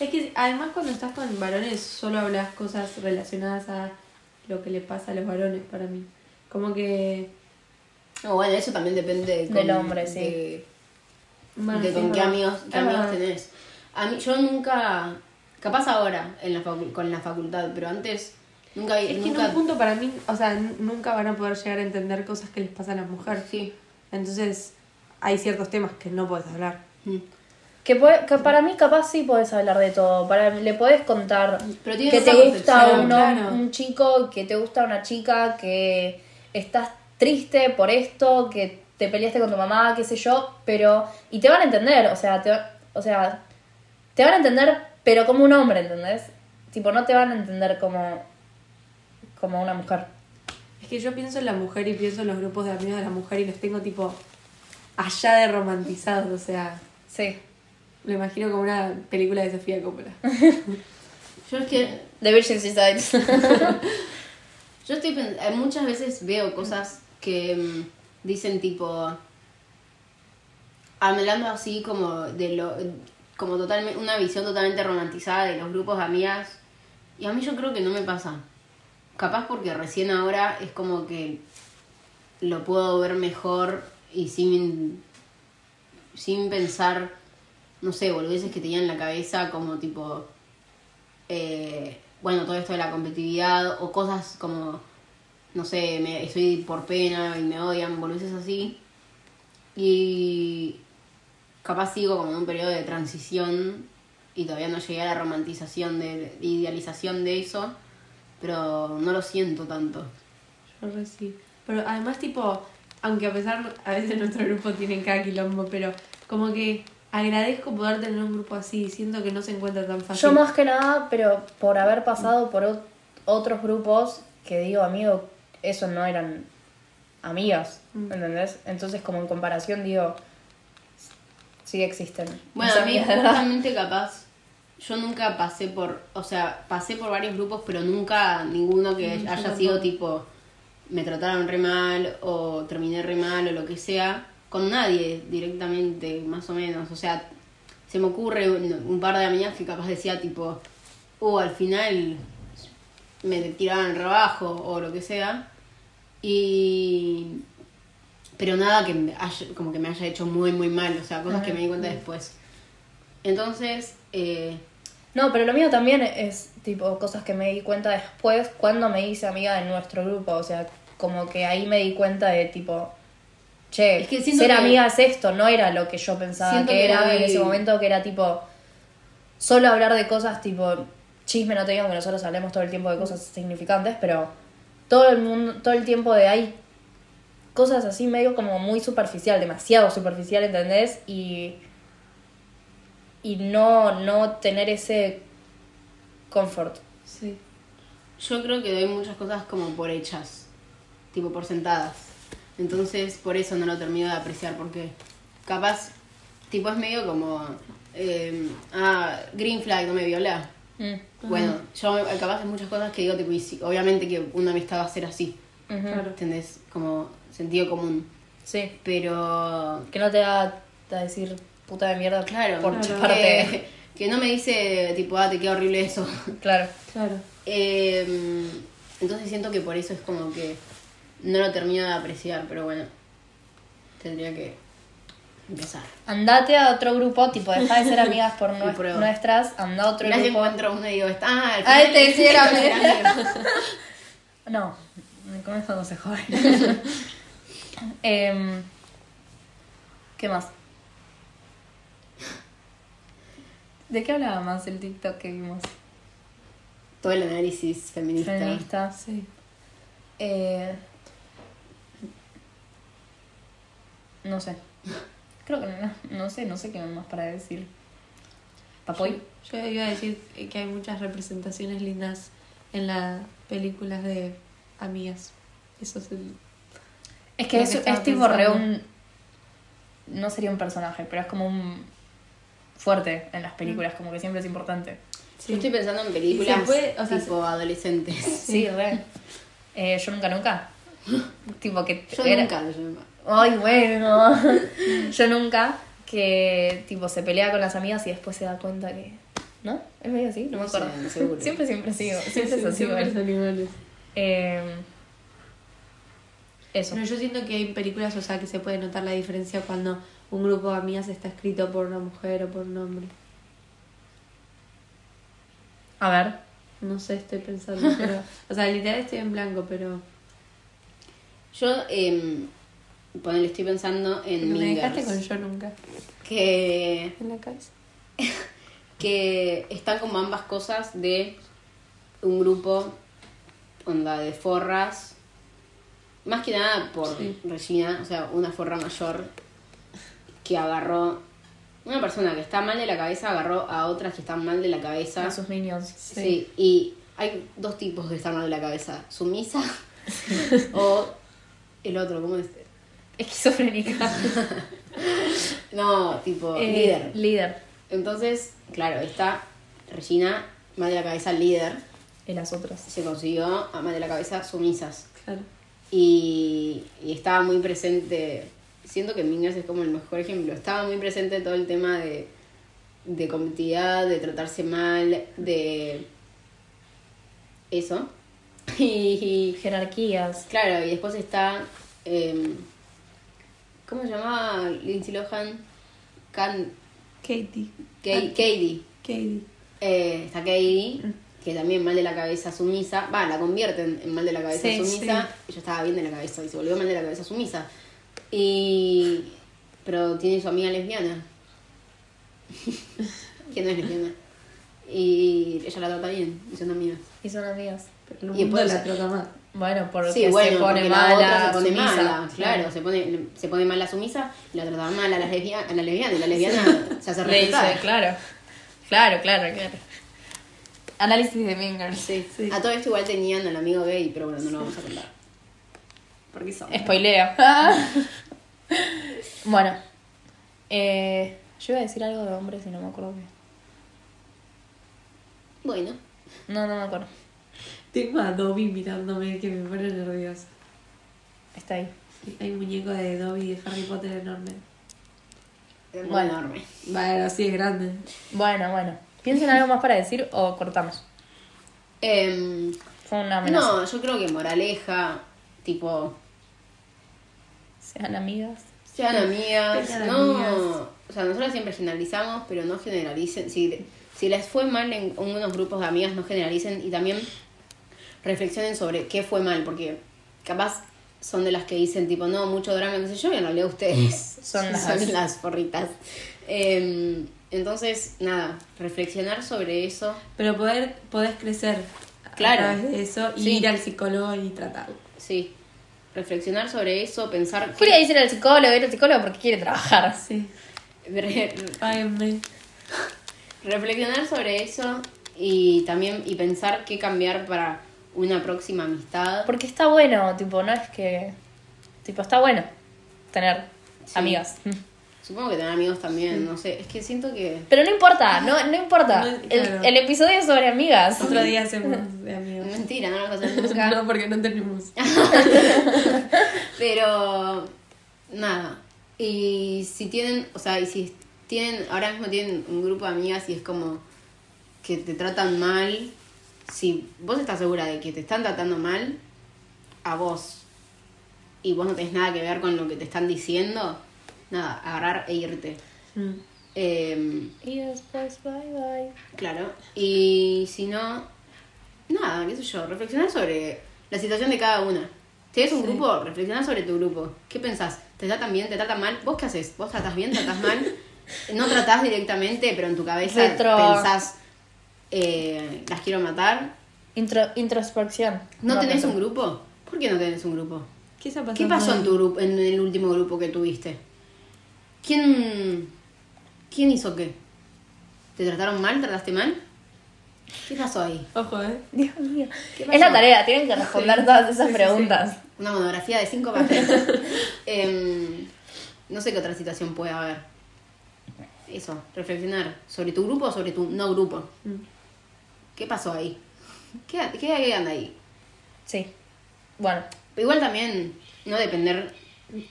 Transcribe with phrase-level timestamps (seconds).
[0.00, 3.90] Es que además cuando estás con varones solo hablas cosas relacionadas a
[4.48, 6.04] lo que le pasa a los varones para mí.
[6.48, 7.30] Como que...
[8.24, 10.20] No, bueno, eso también depende de Del hombre, sí.
[10.20, 10.64] de-
[11.56, 13.50] bueno, de sí, con qué amigos, qué amigos tenés.
[13.94, 15.12] A mí, yo nunca,
[15.60, 18.34] capaz ahora en la con la facultad, pero antes
[18.74, 21.56] nunca vi, Es que en un punto para mí, o sea, nunca van a poder
[21.56, 23.44] llegar a entender cosas que les pasan a las mujeres.
[23.50, 23.74] sí.
[24.10, 24.74] Entonces,
[25.22, 26.80] hay ciertos temas que no puedes hablar.
[27.06, 27.16] Mm.
[27.84, 30.28] Que, puede- que para mí capaz sí podés hablar de todo.
[30.28, 33.48] Para, le podés contar Pero que te gusta uno- claro.
[33.54, 36.20] un chico, que te gusta una chica, que
[36.52, 41.06] estás triste por esto, que te peleaste con tu mamá, qué sé yo, pero...
[41.30, 42.52] Y te van a entender, o sea, te,
[42.92, 43.40] o sea,
[44.14, 46.24] te van a entender, pero como un hombre, ¿entendés?
[46.72, 48.22] Tipo, no te van a entender como,
[49.42, 50.06] como una mujer.
[50.80, 53.02] Es que yo pienso en la mujer y pienso en los grupos de amigos de
[53.02, 54.14] la mujer y los tengo tipo
[54.96, 57.36] allá de romantizados, o sea, Sí.
[58.04, 60.12] lo imagino como una película de Sofía Coppola.
[61.50, 63.12] Yo es que, The Virgin Suicides.
[64.88, 67.86] yo estoy eh, muchas veces veo cosas que mm,
[68.22, 69.12] dicen tipo,
[71.00, 72.76] hablando así como de lo,
[73.36, 76.48] como totalmente, una visión totalmente romantizada de los grupos de amigas,
[77.18, 78.40] y a mí yo creo que no me pasa.
[79.16, 81.40] Capaz porque recién ahora es como que
[82.40, 85.02] lo puedo ver mejor y sin,
[86.14, 87.12] sin pensar,
[87.80, 90.26] no sé, boludeces que tenía en la cabeza como tipo,
[91.28, 94.80] eh, bueno, todo esto de la competitividad o cosas como
[95.54, 98.78] no sé, me, estoy por pena y me odian, boludeces así.
[99.76, 100.76] Y
[101.62, 103.86] capaz sigo como en un periodo de transición
[104.34, 107.72] y todavía no llegué a la romantización, de idealización de eso,
[108.42, 110.04] pero no lo siento tanto.
[110.82, 111.34] Yo re sí.
[111.66, 112.60] Pero además, tipo,
[113.00, 115.92] aunque a pesar, a veces nuestro grupo tiene cada quilombo, pero
[116.26, 120.20] como que agradezco poder tener un grupo así, siento que no se encuentra tan fácil.
[120.22, 122.80] Yo más que nada, pero por haber pasado por ot-
[123.26, 125.28] otros grupos que digo, amigo,
[125.62, 126.44] eso no eran
[127.22, 128.10] amigas, Mm.
[128.12, 128.58] ¿entendés?
[128.66, 130.16] Entonces como en comparación digo,
[131.64, 132.26] sí existen.
[132.54, 133.30] Bueno, a mí amigas, ¿verdad?
[133.30, 134.21] justamente capaz,
[134.86, 139.56] yo nunca pasé por, o sea, pasé por varios grupos, pero nunca ninguno que haya
[139.56, 140.24] sido tipo,
[140.90, 146.20] me trataron re mal o terminé re mal o lo que sea, con nadie directamente,
[146.20, 146.90] más o menos.
[146.90, 147.28] O sea,
[147.88, 150.60] se me ocurre un, un par de amigas que capaz decía tipo,
[151.20, 152.16] uh, al final
[153.22, 155.48] me tiraban rebajo o lo que sea.
[156.22, 157.42] Y
[158.36, 161.22] pero nada que me haya, como que me haya hecho muy muy mal, o sea,
[161.22, 162.32] cosas que me di cuenta después.
[163.22, 164.56] Entonces, eh,
[165.14, 169.06] No, pero lo mío también es tipo cosas que me di cuenta después cuando me
[169.08, 170.32] hice amiga de nuestro grupo.
[170.32, 172.92] O sea, como que ahí me di cuenta de tipo,
[173.70, 176.66] che, Es que ser que- amiga es esto, no era lo que yo pensaba que,
[176.66, 178.42] que era en ese momento, que era tipo,
[179.38, 180.86] solo hablar de cosas tipo,
[181.26, 184.28] chisme, no te digo que nosotros hablemos todo el tiempo de cosas significantes, pero
[184.88, 186.54] todo el mundo, todo el tiempo de ahí,
[187.54, 191.00] cosas así medio como muy superficial, demasiado superficial, ¿entendés?
[191.06, 191.56] Y
[193.22, 195.20] y no, no tener ese
[196.30, 196.76] confort.
[197.04, 197.36] Sí.
[198.20, 200.46] yo creo que doy muchas cosas como por hechas,
[201.12, 201.94] tipo por sentadas.
[202.58, 204.90] Entonces, por eso no lo termino de apreciar, porque
[205.46, 205.90] capaz,
[206.50, 207.44] tipo, es medio como,
[207.94, 210.48] eh, ah, Green Flag no me viola.
[211.22, 214.78] Bueno, yo capaz hay muchas cosas que digo, tipo, y sí, obviamente que una amistad
[214.78, 215.36] va a ser así,
[215.70, 215.80] Ujú.
[215.80, 216.08] Claro.
[216.10, 216.60] ¿entendés?
[216.72, 218.06] Como sentido común.
[218.44, 218.72] Sí.
[218.82, 220.42] Pero Que no te va
[220.90, 221.36] a decir
[221.72, 222.86] puta de mierda Claro, por Claro.
[222.86, 223.14] chuparte.
[223.50, 226.06] que, que no me dice tipo, ah, te queda horrible eso.
[226.42, 226.68] Claro.
[226.92, 227.18] Claro.
[227.46, 228.46] Eh,
[229.00, 230.54] entonces siento que por eso es como que
[231.22, 232.84] no lo termino de apreciar, pero bueno,
[234.02, 234.54] tendría que
[235.48, 235.82] empezar.
[236.06, 238.98] Andate a otro grupo, tipo, deja de ser amigas por Y nue- prueba.
[239.00, 240.26] nuestras, anda a otro grupo.
[240.26, 242.72] encuentro uno y digo, está, ah, al Ay, final te hiciera sí, ver.
[243.06, 243.26] amigos.
[244.46, 244.74] No,
[245.44, 246.18] con esto no se jode.
[248.02, 248.62] Em,
[250.18, 250.46] ¿Qué más?
[253.92, 255.62] ¿De qué hablaba más el TikTok que vimos?
[257.02, 258.32] Todo el análisis feminista.
[258.38, 258.90] Feminista.
[258.90, 259.26] Sí.
[260.18, 260.74] Eh,
[264.24, 264.56] no sé.
[265.44, 267.66] Creo que no, no sé, no sé qué más para decir.
[268.86, 269.20] Papoy.
[269.52, 270.18] Yo iba a decir
[270.50, 272.30] que hay muchas representaciones lindas
[272.72, 274.34] en las películas de
[274.80, 275.32] amigas.
[275.82, 276.34] Eso es el...
[277.36, 278.80] Es que es, que es tipo re un.
[280.06, 281.84] No sería un personaje, pero es como un.
[282.82, 284.96] Fuerte en las películas, como que siempre es importante.
[285.48, 288.16] Yo estoy pensando en películas Y se puede, o sea, tipo adolescentes.
[288.46, 288.98] Sí, re.
[289.74, 290.68] Eh, yo nunca, nunca.
[291.60, 292.04] tipo que.
[292.16, 293.00] Yo era- nunca lo llevo.
[293.26, 294.34] Ay, bueno.
[295.12, 295.78] yo nunca.
[296.06, 299.12] Que tipo se pelea con las amigas y después se da cuenta que.
[299.64, 299.80] ¿No?
[300.02, 300.44] ¿Es medio así?
[300.44, 300.90] No me No acuerdo.
[301.08, 301.40] seguro.
[301.40, 302.20] siempre, siempre sigo.
[302.20, 302.76] Siempre es así.
[302.78, 303.12] siempre igual.
[303.14, 303.68] son iguales.
[304.16, 304.60] Eh,
[306.74, 306.94] eso.
[306.94, 309.98] Pero yo siento que hay películas, o sea, que se puede notar la diferencia cuando
[310.32, 313.06] un grupo de amigas está escrito por una mujer o por un hombre.
[316.00, 316.34] A ver.
[316.80, 318.20] No sé, estoy pensando, pero...
[318.48, 320.00] O sea, literal estoy en blanco, pero...
[321.54, 322.46] Yo, eh,
[323.22, 325.72] ponele, estoy pensando en me Mean dejaste Girls, con yo nunca.
[326.26, 327.70] que En la cabeza.
[328.98, 331.36] que están como ambas cosas de
[332.22, 332.94] un grupo
[333.84, 335.16] onda de forras
[336.24, 337.36] más que nada por Sí.
[337.44, 339.24] Regina o sea una forra mayor
[340.44, 341.20] que agarró
[341.84, 344.68] una persona que está mal de la cabeza agarró a otras que están mal de
[344.68, 345.88] la cabeza A sus minions.
[345.88, 346.48] sí.
[346.56, 349.60] y hay dos tipos de estar mal de la cabeza sumisa
[350.72, 351.06] o
[351.84, 352.46] el otro cómo es
[353.18, 353.92] Esquizofrénica.
[355.72, 357.56] no tipo Eh, líder Líder.
[357.90, 359.42] entonces claro está
[359.90, 360.46] Regina
[360.76, 361.76] mal de la cabeza líder
[362.26, 362.80] Y las otras.
[362.80, 365.06] se consiguió a mal de la cabeza sumisas.
[365.24, 365.40] Claro.
[365.90, 368.48] Y, y estaba muy presente,
[368.92, 372.26] siento que Mingas es como el mejor ejemplo, estaba muy presente todo el tema de,
[373.06, 376.06] de competitividad, de tratarse mal, de
[377.70, 378.08] eso.
[378.78, 380.46] Y, Jerarquías.
[380.48, 381.64] claro, y después está,
[382.04, 382.54] em,
[383.88, 385.58] ¿cómo se llamaba Lindsay Lohan?
[386.30, 386.70] Can,
[387.22, 387.68] Katie.
[388.04, 388.82] Ka- Katie.
[389.02, 389.40] Katie.
[389.80, 391.00] Eh, está Katie,
[391.44, 394.62] que también mal de la cabeza sumisa, va, la convierten en mal de la cabeza
[394.62, 397.24] Sí, sumisa, ella estaba bien de la cabeza y se volvió mal de la cabeza
[397.24, 397.66] sumisa.
[398.32, 399.24] Y
[399.84, 401.22] pero tiene su amiga lesbiana.
[403.54, 404.08] que no es lesbiana.
[404.90, 406.98] Y ella la trata bien, y son amigas.
[407.22, 407.86] Y son amigas.
[408.20, 409.28] Pero Y después- la trata mal.
[409.54, 411.96] Bueno, porque Sí, bueno, se pone porque la mala, otra se pone sumisa.
[411.96, 415.26] mala, claro, se pone, se pone mal la sumisa y la trata mal a la
[415.26, 417.78] lesbiana, a la lesbiana y la lesbiana se hace respetar.
[417.80, 418.16] claro.
[418.88, 419.70] Claro, claro, claro.
[420.98, 421.98] Análisis de Mingers.
[421.98, 422.26] Sí.
[422.34, 422.48] Sí.
[422.50, 425.04] A todo esto igual tenían al amigo gay, pero bueno, no lo vamos a contar.
[426.32, 426.72] Porque son.
[426.74, 427.28] Spoileo.
[429.44, 429.74] bueno.
[430.70, 433.22] Eh, yo iba a decir algo de hombres y no me acuerdo qué.
[435.64, 435.92] Bueno,
[436.48, 437.06] No, no me acuerdo.
[437.92, 440.46] Tengo a Dobby mirándome que me pone nerviosa.
[441.56, 441.88] Está ahí.
[442.24, 444.52] Sí, Hay un muñeco de Dobby de Harry Potter enorme.
[445.92, 446.30] es muy Bueno.
[446.38, 446.62] enorme.
[446.86, 447.92] Bueno, sí, es grande.
[448.32, 448.96] Bueno, bueno.
[449.22, 451.04] ¿Piensen algo más para decir o cortamos?
[452.00, 452.72] Em,
[453.04, 453.66] Fue una amenaza.
[453.68, 455.20] no, yo creo que moraleja,
[455.64, 456.14] tipo,
[457.80, 458.62] Sean amigas.
[458.94, 460.54] sean amigas, Sean no, amigas.
[461.08, 463.84] o sea, nosotros siempre generalizamos, pero no generalicen, si,
[464.16, 467.18] si les fue mal en unos grupos de amigas, no generalicen y también
[468.24, 469.98] reflexionen sobre qué fue mal, porque
[470.44, 470.82] capaz
[471.20, 473.66] son de las que dicen tipo, no, mucho drama, qué sé yo, y en realidad
[473.66, 475.88] ustedes Son las- son las porritas.
[476.48, 480.14] Em, entonces, nada, reflexionar sobre eso.
[480.36, 481.78] Pero poder, podés crecer
[482.36, 482.62] Claro.
[482.62, 483.56] a través de eso y Sí.
[483.58, 484.94] ir al psicólogo y tratarlo.
[485.32, 485.50] Sí,
[486.14, 490.14] reflexionar sobre eso, pensar Julia dice ir al psicólogo, ir al psicólogo porque quiere trabajar.
[490.14, 490.46] Sí.
[491.10, 491.54] re-
[493.64, 495.00] reflexionar sobre eso
[495.38, 497.80] y también y pensar qué cambiar para
[498.14, 499.46] una próxima amistad.
[499.46, 501.32] Porque está bueno, tipo, no es que.
[502.04, 502.62] Tipo, está bueno
[503.32, 503.64] tener
[504.04, 504.12] Sí.
[504.16, 504.56] amigas.
[505.32, 508.66] Supongo que tener amigos también, no sé, es que siento que Pero no importa, no,
[508.66, 509.22] no importa.
[509.22, 509.82] No, El, claro.
[509.82, 511.22] el episodio es sobre amigas.
[511.22, 512.66] Otro día hacemos de amigos.
[512.70, 513.90] mentira, no lo hacer nunca.
[513.90, 514.92] No, porque no tenemos.
[516.78, 517.66] Pero
[518.30, 518.78] nada.
[519.16, 521.14] Y si tienen, o sea, y si
[521.46, 524.00] tienen, ahora mismo tienen un grupo de amigas y es como
[524.82, 526.10] que te tratan mal,
[526.70, 529.16] si vos estás segura de que te están tratando mal,
[530.04, 530.58] a vos,
[531.62, 533.98] y vos no tenés nada que ver con lo que te están diciendo,
[534.52, 535.76] nada, agarrar e irte.
[536.14, 536.30] Mm.
[536.74, 539.10] Em, Y después, bye bye.
[539.36, 539.72] Claro.
[539.94, 541.24] Y si no,
[542.08, 543.80] nada, qué sé yo, reflexionar sobre
[544.10, 545.08] la situación de cada una.
[545.52, 546.20] ¿Tienes un grupo?
[546.24, 547.30] Reflexionar sobre tu grupo.
[547.48, 547.98] ¿Qué pensás?
[548.16, 548.68] ¿Te tratan bien?
[548.68, 549.18] ¿Te tratan mal?
[549.24, 549.74] ¿Vos qué haces?
[549.76, 550.30] ¿Vos tratás bien?
[550.30, 550.94] ¿Tratás mal?
[551.54, 553.76] No tratás directamente, pero en tu cabeza Retro.
[553.76, 554.34] pensás,
[555.10, 556.74] eh, las quiero matar.
[557.14, 558.40] Intro, introspección.
[558.60, 559.10] ¿No, tenés retro.
[559.10, 559.60] un grupo?
[559.88, 560.82] ¿Por qué no tenés un grupo?
[561.22, 561.32] ¿Qué?
[561.54, 563.96] ¿Qué pasó en tu grupo, en el último grupo que tuviste?
[565.04, 565.88] ¿Quién,
[566.74, 567.34] quién hizo qué?
[568.36, 569.00] ¿Te trataron mal?
[569.00, 569.60] ¿Trataste mal?
[570.68, 571.26] ¿Qué pasó ahí?
[571.34, 571.78] Ojo, eh.
[571.92, 572.46] Dios mío.
[572.76, 574.24] ¿Qué Es la tarea, tienen que responder Sí.
[574.24, 575.36] todas esas Sí, sí, preguntas.
[575.58, 576.90] Una monografía de cinco páginas.
[577.66, 578.46] Em,
[579.08, 580.38] no sé qué otra situación puede haber.
[581.68, 584.48] Eso, reflexionar sobre tu grupo o sobre tu no grupo.
[584.64, 584.74] Mm.
[585.74, 586.38] ¿Qué pasó ahí?
[587.06, 588.14] ¿Qué, qué anda ahí?
[588.84, 589.06] Sí.
[589.78, 590.02] Bueno,
[590.36, 591.12] Igual también
[591.44, 592.14] no depender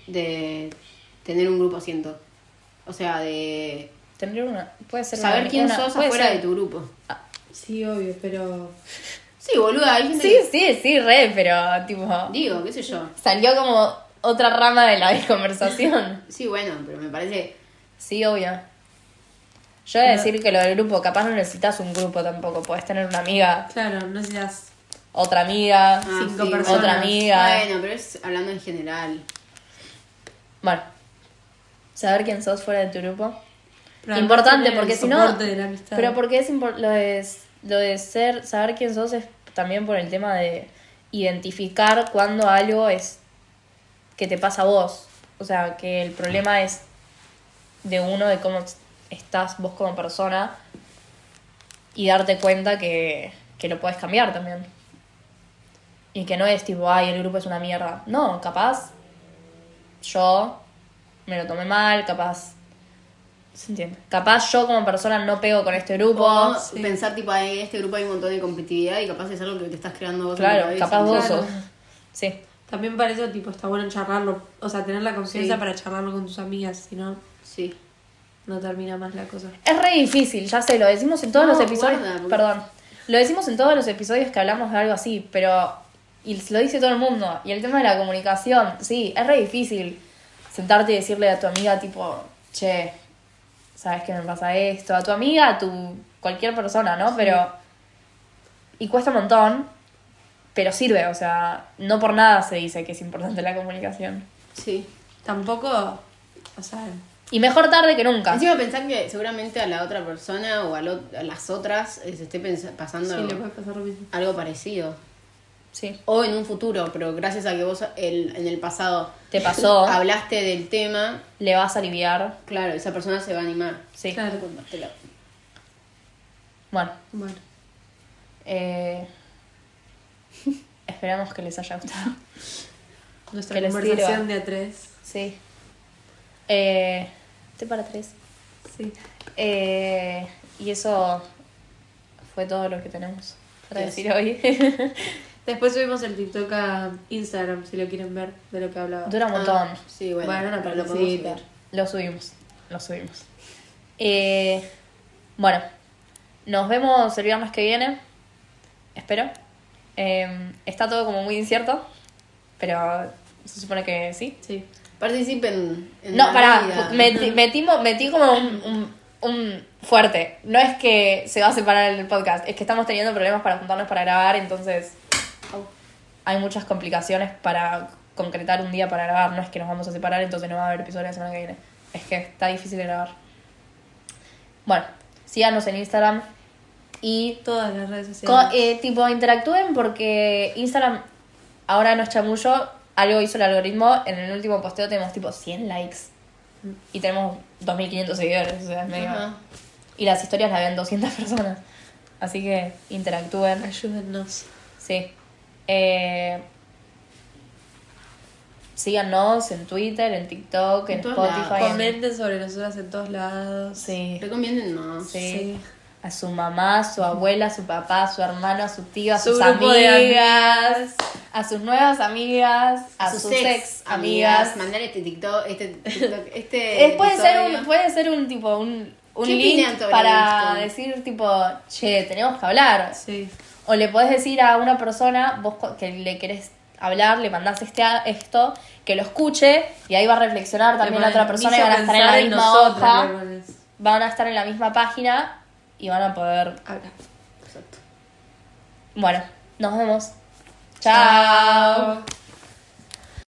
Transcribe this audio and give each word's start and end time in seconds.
de 0.07 0.69
tener 1.31 1.49
un 1.49 1.59
grupo, 1.59 1.79
siento. 1.81 2.17
O 2.85 2.93
sea, 2.93 3.19
de 3.19 3.89
tener 4.17 4.43
una. 4.43 4.71
Puede 4.89 5.03
ser 5.03 5.19
saber 5.19 5.41
una- 5.41 5.49
quién 5.49 5.65
una- 5.65 5.75
sos 5.75 5.95
afuera 5.95 6.25
ser- 6.27 6.37
de 6.37 6.39
tu 6.39 6.51
grupo. 6.51 6.89
Sí, 7.51 7.83
obvio, 7.85 8.15
pero. 8.21 8.71
Sí, 9.39 9.57
boluda, 9.57 9.95
hay 9.95 10.03
gente 10.09 10.21
Sí, 10.21 10.35
sí, 10.51 10.79
sí, 10.81 10.99
re, 10.99 11.31
pero 11.33 11.55
tipo. 11.87 12.07
Digo, 12.31 12.63
qué 12.63 12.71
sé 12.71 12.81
yo. 12.83 13.09
Salió 13.21 13.55
como 13.55 13.91
otra 14.21 14.49
rama 14.51 14.85
de 14.85 14.99
la 14.99 15.11
conversación. 15.27 16.23
Sí, 16.29 16.45
bueno, 16.47 16.75
pero 16.85 16.97
me 16.99 17.09
parece... 17.09 17.55
Sí, 17.97 18.23
obvio. 18.23 18.51
Yo 19.87 19.99
voy 19.99 20.09
a 20.09 20.11
decir 20.13 20.41
que 20.41 20.51
lo 20.51 20.59
del 20.59 20.75
grupo, 20.75 21.01
capaz 21.01 21.23
no 21.23 21.31
necesitas 21.31 21.79
un 21.79 21.91
grupo 21.91 22.21
tampoco. 22.23 22.61
Puedes 22.61 22.85
tener 22.85 23.07
una 23.07 23.19
amiga, 23.19 23.67
Claro, 23.73 24.07
no 24.07 24.23
seas. 24.23 24.67
otra 25.11 25.41
amiga, 25.41 25.97
Ah, 25.99 26.03
Cinco 26.29 26.45
sí, 26.45 26.51
personas. 26.51 26.79
otra 26.79 27.01
amiga. 27.01 27.57
Bueno, 27.65 27.79
pero 27.81 27.93
es 27.93 28.19
hablando 28.23 28.51
en 28.51 28.61
general. 28.61 29.21
Bueno, 30.61 30.81
saber 32.01 32.25
quién 32.25 32.43
sos 32.43 32.63
fuera 32.63 32.81
de 32.81 32.87
tu 32.87 32.99
grupo. 32.99 33.33
pero 34.03 34.17
Importante, 34.17 34.71
porque 34.71 34.95
si 34.95 35.07
no. 35.07 35.37
Pero 35.89 36.13
porque 36.13 36.39
es 36.39 36.49
lo 36.49 36.89
de, 36.89 37.25
lo 37.63 37.77
de 37.77 37.97
ser, 37.97 38.45
saber 38.45 38.75
quién 38.75 38.93
sos 38.93 39.13
es 39.13 39.25
también 39.53 39.85
por 39.85 39.97
el 39.97 40.09
tema 40.09 40.33
de 40.35 40.67
identificar 41.11 42.11
cuando 42.11 42.49
algo 42.49 42.89
es 42.89 43.19
que 44.17 44.27
te 44.27 44.37
pasa 44.37 44.63
a 44.63 44.65
vos. 44.65 45.07
O 45.39 45.45
sea, 45.45 45.77
que 45.77 46.01
el 46.01 46.11
problema 46.11 46.61
es 46.61 46.81
de 47.83 47.99
uno, 47.99 48.27
de 48.27 48.39
cómo 48.39 48.59
estás 49.09 49.57
vos 49.59 49.73
como 49.73 49.95
persona 49.95 50.55
y 51.95 52.07
darte 52.07 52.37
cuenta 52.37 52.77
que, 52.77 53.33
que 53.57 53.67
lo 53.67 53.79
puedes 53.79 53.97
cambiar 53.97 54.33
también. 54.33 54.65
Y 56.13 56.25
que 56.25 56.37
no 56.37 56.45
es 56.45 56.63
tipo, 56.63 56.91
ay, 56.91 57.09
el 57.09 57.19
grupo 57.19 57.37
es 57.37 57.45
una 57.45 57.59
mierda. 57.59 58.03
No, 58.05 58.41
capaz 58.41 58.91
yo 60.03 60.60
me 61.31 61.37
lo 61.41 61.47
tomé 61.47 61.65
mal, 61.65 62.05
capaz. 62.05 62.53
¿Se 63.53 63.71
entiende? 63.71 63.97
Capaz 64.07 64.51
yo 64.51 64.65
como 64.65 64.85
persona 64.85 65.25
no 65.25 65.41
pego 65.41 65.63
con 65.63 65.73
este 65.73 65.97
grupo. 65.97 66.23
O 66.25 66.55
sí. 66.55 66.79
pensar, 66.81 67.13
tipo, 67.15 67.33
en 67.33 67.59
este 67.59 67.79
grupo 67.79 67.95
hay 67.97 68.03
un 68.03 68.11
montón 68.11 68.29
de 68.29 68.39
competitividad 68.39 68.99
y 69.01 69.07
capaz 69.07 69.29
es 69.31 69.41
algo 69.41 69.59
que 69.59 69.65
te 69.65 69.75
estás 69.75 69.93
creando 69.97 70.25
vos. 70.25 70.39
en 70.39 70.45
claro, 70.45 70.63
cabeza. 70.63 70.85
capaz 70.85 71.03
vos 71.03 71.25
Claro. 71.25 71.41
sos. 71.43 71.51
Sí. 72.13 72.33
También 72.69 72.95
para 72.95 73.11
eso, 73.11 73.25
tipo, 73.29 73.49
está 73.49 73.67
bueno 73.67 73.89
charlarlo. 73.89 74.41
O 74.61 74.69
sea, 74.69 74.85
tener 74.85 75.01
la 75.01 75.13
confianza 75.15 75.53
Sí. 75.55 75.59
para 75.59 75.75
charlarlo 75.75 76.11
con 76.13 76.25
tus 76.25 76.39
amigas, 76.39 76.85
si 76.89 76.95
no, 76.95 77.15
Sí. 77.43 77.73
no 78.47 78.59
termina 78.59 78.95
más 78.97 79.13
la 79.15 79.25
cosa. 79.25 79.47
Es 79.65 79.77
re 79.81 79.91
difícil, 79.95 80.47
ya 80.47 80.61
sé, 80.61 80.79
lo 80.79 80.85
decimos 80.85 81.21
en 81.23 81.31
todos 81.33 81.47
No, 81.47 81.53
los 81.53 81.61
episodios. 81.61 81.99
guarda, 81.99 82.13
porque- 82.21 82.29
Perdón. 82.29 82.63
Lo 83.07 83.17
decimos 83.17 83.47
en 83.49 83.57
todos 83.57 83.75
los 83.75 83.87
episodios 83.87 84.31
que 84.31 84.39
hablamos 84.39 84.71
de 84.71 84.77
algo 84.77 84.93
así, 84.93 85.27
pero. 85.31 85.73
Y 86.23 86.39
lo 86.51 86.59
dice 86.59 86.79
todo 86.79 86.91
el 86.91 86.97
mundo. 86.99 87.39
Y 87.43 87.51
el 87.51 87.61
tema 87.61 87.79
de 87.79 87.83
la 87.83 87.97
comunicación, 87.97 88.75
sí, 88.79 89.11
es 89.17 89.27
re 89.27 89.41
difícil 89.41 89.99
sentarte 90.53 90.91
y 90.91 90.95
decirle 90.95 91.29
a 91.29 91.39
tu 91.39 91.47
amiga, 91.47 91.79
tipo, 91.79 92.23
che, 92.53 92.91
¿sabes 93.75 94.03
qué 94.03 94.13
me 94.13 94.21
pasa 94.21 94.55
esto? 94.55 94.95
A 94.95 95.01
tu 95.03 95.11
amiga, 95.11 95.49
a 95.49 95.57
tu. 95.57 95.95
cualquier 96.19 96.53
persona, 96.55 96.95
¿no? 96.97 97.15
Pero. 97.15 97.51
Y 98.79 98.87
cuesta 98.87 99.11
un 99.11 99.17
montón, 99.17 99.67
pero 100.53 100.71
sirve, 100.71 101.05
o 101.07 101.13
sea, 101.13 101.65
no 101.77 101.99
por 101.99 102.13
nada 102.13 102.41
se 102.41 102.55
dice 102.55 102.83
que 102.83 102.93
es 102.93 103.01
importante 103.01 103.41
la 103.43 103.55
comunicación. 103.55 104.23
Sí. 104.53 104.87
Tampoco, 105.23 105.69
o 106.57 106.63
sea, 106.63 106.79
Y 107.29 107.39
mejor 107.39 107.69
tarde 107.69 107.95
que 107.95 108.03
nunca. 108.03 108.33
Encima 108.33 108.55
pensar 108.57 108.87
que 108.87 109.07
seguramente 109.09 109.61
a 109.61 109.67
la 109.67 109.83
otra 109.83 110.03
persona 110.03 110.63
o 110.65 110.73
a, 110.75 110.81
lo- 110.81 110.99
a 111.17 111.21
las 111.23 111.49
otras 111.51 111.99
eh, 112.03 112.15
se 112.17 112.23
esté 112.23 112.39
pasando 112.75 113.15
sí, 113.15 113.21
le 113.27 113.35
puede 113.35 113.51
pasar 113.51 113.77
lo 113.77 113.85
mismo. 113.85 114.07
algo 114.11 114.35
parecido. 114.35 114.95
Sí. 115.71 115.97
O 116.05 116.23
en 116.23 116.33
un 116.33 116.45
futuro, 116.45 116.89
pero 116.91 117.13
gracias 117.15 117.45
a 117.45 117.55
que 117.55 117.63
vos 117.63 117.83
el- 117.95 118.35
en 118.35 118.45
el 118.47 118.59
pasado 118.59 119.11
Te 119.29 119.39
pasó, 119.41 119.85
hablaste 119.87 120.41
del 120.41 120.67
tema, 120.69 121.23
le 121.39 121.55
vas 121.55 121.75
a 121.75 121.79
aliviar. 121.79 122.37
claro, 122.45 122.73
esa 122.73 122.91
persona 122.93 123.21
se 123.21 123.33
va 123.33 123.39
a 123.39 123.43
animar. 123.43 123.77
Sí. 123.95 124.13
Claro. 124.13 124.37
Bueno, 126.71 126.91
Bueno, 127.11 127.35
eh, 128.45 129.05
esperamos 130.87 131.33
que 131.33 131.41
les 131.41 131.57
haya 131.59 131.77
gustado. 131.77 132.11
nuestra 133.31 133.59
Que 133.61 133.67
conversación 133.69 134.27
de 134.27 134.33
a 134.35 134.43
tres. 134.43 134.89
Sí. 135.03 135.37
Eh, 136.47 137.07
té 137.57 137.65
para 137.65 137.83
tres. 137.85 138.09
Sí. 138.77 138.91
Eh, 139.37 140.27
y 140.59 140.69
eso 140.71 141.21
fue 142.35 142.45
todo 142.45 142.67
lo 142.69 142.81
que 142.83 142.89
tenemos 142.89 143.35
para 143.69 143.81
Yes. 143.85 143.95
decir 143.95 144.11
hoy. 144.11 144.39
Después 145.45 145.73
subimos 145.73 146.03
el 146.03 146.15
TikTok 146.15 146.51
a 146.53 146.91
Instagram, 147.09 147.65
si 147.65 147.75
lo 147.77 147.87
quieren 147.87 148.13
ver, 148.13 148.31
de 148.51 148.59
lo 148.61 148.71
que 148.71 148.79
hablaba. 148.79 149.07
Dura 149.07 149.25
un 149.25 149.31
montón. 149.33 149.67
Ah, 149.71 149.75
sí, 149.87 150.13
bueno, 150.13 150.31
Bueno, 150.31 150.47
una 150.49 150.63
pero 150.63 150.75
lo 150.75 150.83
podemos 150.85 150.97
partecita. 150.99 151.29
subir. 151.37 151.45
Lo 151.71 151.87
subimos. 151.87 152.33
Lo 152.69 152.79
subimos. 152.79 153.23
Eh, 153.97 154.69
bueno, 155.37 155.59
nos 156.45 156.67
vemos 156.69 157.17
el 157.17 157.23
viernes 157.23 157.51
que 157.51 157.63
viene. 157.63 157.99
Espero. 158.95 159.29
Eh, 159.97 160.51
está 160.65 160.87
todo 160.87 161.05
como 161.05 161.23
muy 161.23 161.35
incierto, 161.37 161.85
pero 162.59 163.11
se 163.45 163.59
supone 163.59 163.83
que 163.83 164.13
sí. 164.13 164.37
Sí. 164.41 164.63
Participen 164.99 165.89
en 166.03 166.15
No, 166.15 166.27
la 166.27 166.33
pará, 166.33 166.89
metí, 166.93 167.31
metimos- 167.35 167.81
metí 167.81 168.09
como 168.11 168.31
un, 168.33 168.61
un, 168.63 168.95
un 169.21 169.67
fuerte. 169.81 170.37
No 170.43 170.59
es 170.59 170.77
que 170.77 171.25
se 171.27 171.41
va 171.41 171.47
a 171.47 171.53
separar 171.53 171.91
el 171.93 172.05
podcast, 172.07 172.47
es 172.47 172.55
que 172.55 172.63
estamos 172.63 172.85
teniendo 172.85 173.11
problemas 173.13 173.41
para 173.41 173.57
juntarnos 173.57 173.87
para 173.87 174.01
grabar, 174.03 174.35
entonces 174.35 174.93
hay 176.25 176.37
muchas 176.39 176.65
complicaciones 176.65 177.31
para 177.41 177.89
concretar 178.15 178.61
un 178.61 178.71
día 178.71 178.87
para 178.89 179.03
grabar. 179.05 179.31
No 179.33 179.41
es 179.41 179.49
que 179.49 179.59
nos 179.59 179.67
vamos 179.67 179.87
a 179.87 179.91
separar, 179.91 180.21
entonces 180.21 180.49
no 180.49 180.55
va 180.55 180.63
a 180.63 180.67
haber 180.67 180.81
episodio 180.81 181.03
la 181.07 181.13
semana 181.13 181.31
que 181.31 181.37
viene. 181.37 181.55
Es 181.93 182.03
que 182.03 182.17
está 182.17 182.47
difícil 182.47 182.77
de 182.77 182.85
grabar. 182.85 183.09
Bueno, 184.65 184.85
síganos 185.25 185.65
en 185.67 185.77
Instagram 185.77 186.21
y 187.01 187.39
Todas 187.43 187.73
las 187.73 187.89
redes 187.89 188.07
sociales. 188.07 188.47
eh, 188.53 188.77
tipo, 188.81 189.07
interactúen 189.09 189.73
porque 189.73 190.53
Instagram 190.55 191.01
ahora 191.67 191.95
no 191.95 192.03
es 192.03 192.09
chamullo. 192.09 192.69
Algo 192.95 193.21
hizo 193.21 193.37
el 193.37 193.43
algoritmo. 193.43 194.03
En 194.05 194.19
el 194.19 194.31
último 194.31 194.61
posteo 194.61 194.87
tenemos 194.87 195.11
tipo 195.13 195.31
100 195.31 195.67
likes. 195.67 195.97
Y 196.93 196.99
tenemos 196.99 197.37
2.500 197.65 198.15
seguidores. 198.15 198.63
O 198.63 198.67
sea, 198.67 198.83
es 198.83 198.89
medio... 198.89 199.09
Ajá. 199.09 199.33
Y 199.97 200.05
las 200.05 200.21
historias 200.23 200.51
la 200.51 200.59
ven 200.59 200.75
200 200.75 201.09
personas. 201.15 201.57
Así 202.19 202.41
que 202.43 202.73
interactúen. 202.91 203.63
Ayúdennos. 203.63 204.45
Sí. 204.77 205.11
Eh, 205.67 206.41
síganos 208.75 209.51
en 209.51 209.65
Twitter, 209.65 210.11
en 210.13 210.27
TikTok, 210.27 210.89
en, 210.89 210.99
Spotify. 210.99 211.53
en- 211.63 211.71
Comenten 211.71 212.17
sobre 212.17 212.39
nosotras 212.39 212.75
en 212.77 212.89
todos 212.89 213.09
lados. 213.09 213.77
Sí. 213.77 214.17
Recomiéndennos. 214.21 215.09
Sí. 215.09 215.19
Sí. 215.19 215.59
A 216.03 216.09
su 216.09 216.29
mamá, 216.29 216.79
a 216.79 216.83
su 216.83 217.03
abuela, 217.03 217.45
a 217.45 217.49
su 217.51 217.63
papá, 217.65 218.03
a 218.03 218.11
su 218.11 218.23
hermano, 218.23 218.63
a 218.63 218.69
su 218.69 218.81
tío, 218.85 219.13
a 219.13 219.19
Su 219.19 219.33
sus 219.33 219.41
amigas, 219.41 220.95
a 221.31 221.47
sus 221.47 221.59
nuevas 221.61 221.99
amigas, 221.99 222.81
a, 222.97 223.11
sus, 223.11 223.31
ex, 223.31 223.83
amigas. 223.85 224.57
Mandar 224.57 224.81
este 224.81 225.01
TikTok, 225.03 225.45
este 225.47 225.67
TikTok, 225.67 226.25
este 226.33 226.95
puede 226.97 227.17
ser 227.17 227.41
un, 227.55 227.65
puede 227.65 227.87
ser 227.91 228.09
un 228.09 228.27
tipo, 228.27 228.57
un, 228.57 228.95
un 229.13 229.25
¿Qué 229.27 229.35
link 229.35 229.77
para 229.91 230.53
esto? 230.65 230.79
decir 230.83 231.03
tipo, 231.03 231.29
che, 231.69 232.01
tenemos 232.09 232.39
que 232.39 232.45
hablar. 232.47 232.95
Sí. 232.95 233.29
O 233.65 233.75
le 233.75 233.87
podés 233.89 234.09
decir 234.09 234.41
a 234.41 234.57
una 234.57 234.77
persona, 234.77 235.39
vos 235.41 235.55
que 235.77 235.91
le 235.91 236.17
querés 236.17 236.51
hablar, 236.79 237.19
le 237.19 237.29
mandás 237.29 237.61
este 237.61 237.83
esto, 238.05 238.53
que 238.83 238.95
lo 238.95 239.03
escuche 239.03 239.65
y 239.87 239.95
ahí 239.95 240.07
va 240.07 240.15
a 240.15 240.19
reflexionar 240.19 240.77
también 240.77 241.01
la 241.01 241.09
otra 241.09 241.27
persona 241.27 241.57
y 241.57 241.61
van 241.61 241.71
a 241.71 241.77
estar 241.77 241.95
en 241.95 242.05
la 242.05 242.17
misma 242.17 242.53
hoja, 242.53 243.09
van 243.77 244.01
a 244.01 244.07
estar 244.07 244.27
en 244.27 244.35
la 244.35 244.45
misma 244.45 244.73
página 244.73 245.41
y 245.77 245.89
van 245.89 246.01
a 246.01 246.13
poder 246.13 246.55
Habla. 246.65 246.91
Exacto. 247.45 247.77
Bueno, 248.95 249.23
nos 249.59 249.77
vemos. 249.77 250.11
Chao. 250.79 252.03
Chao. 252.03 252.20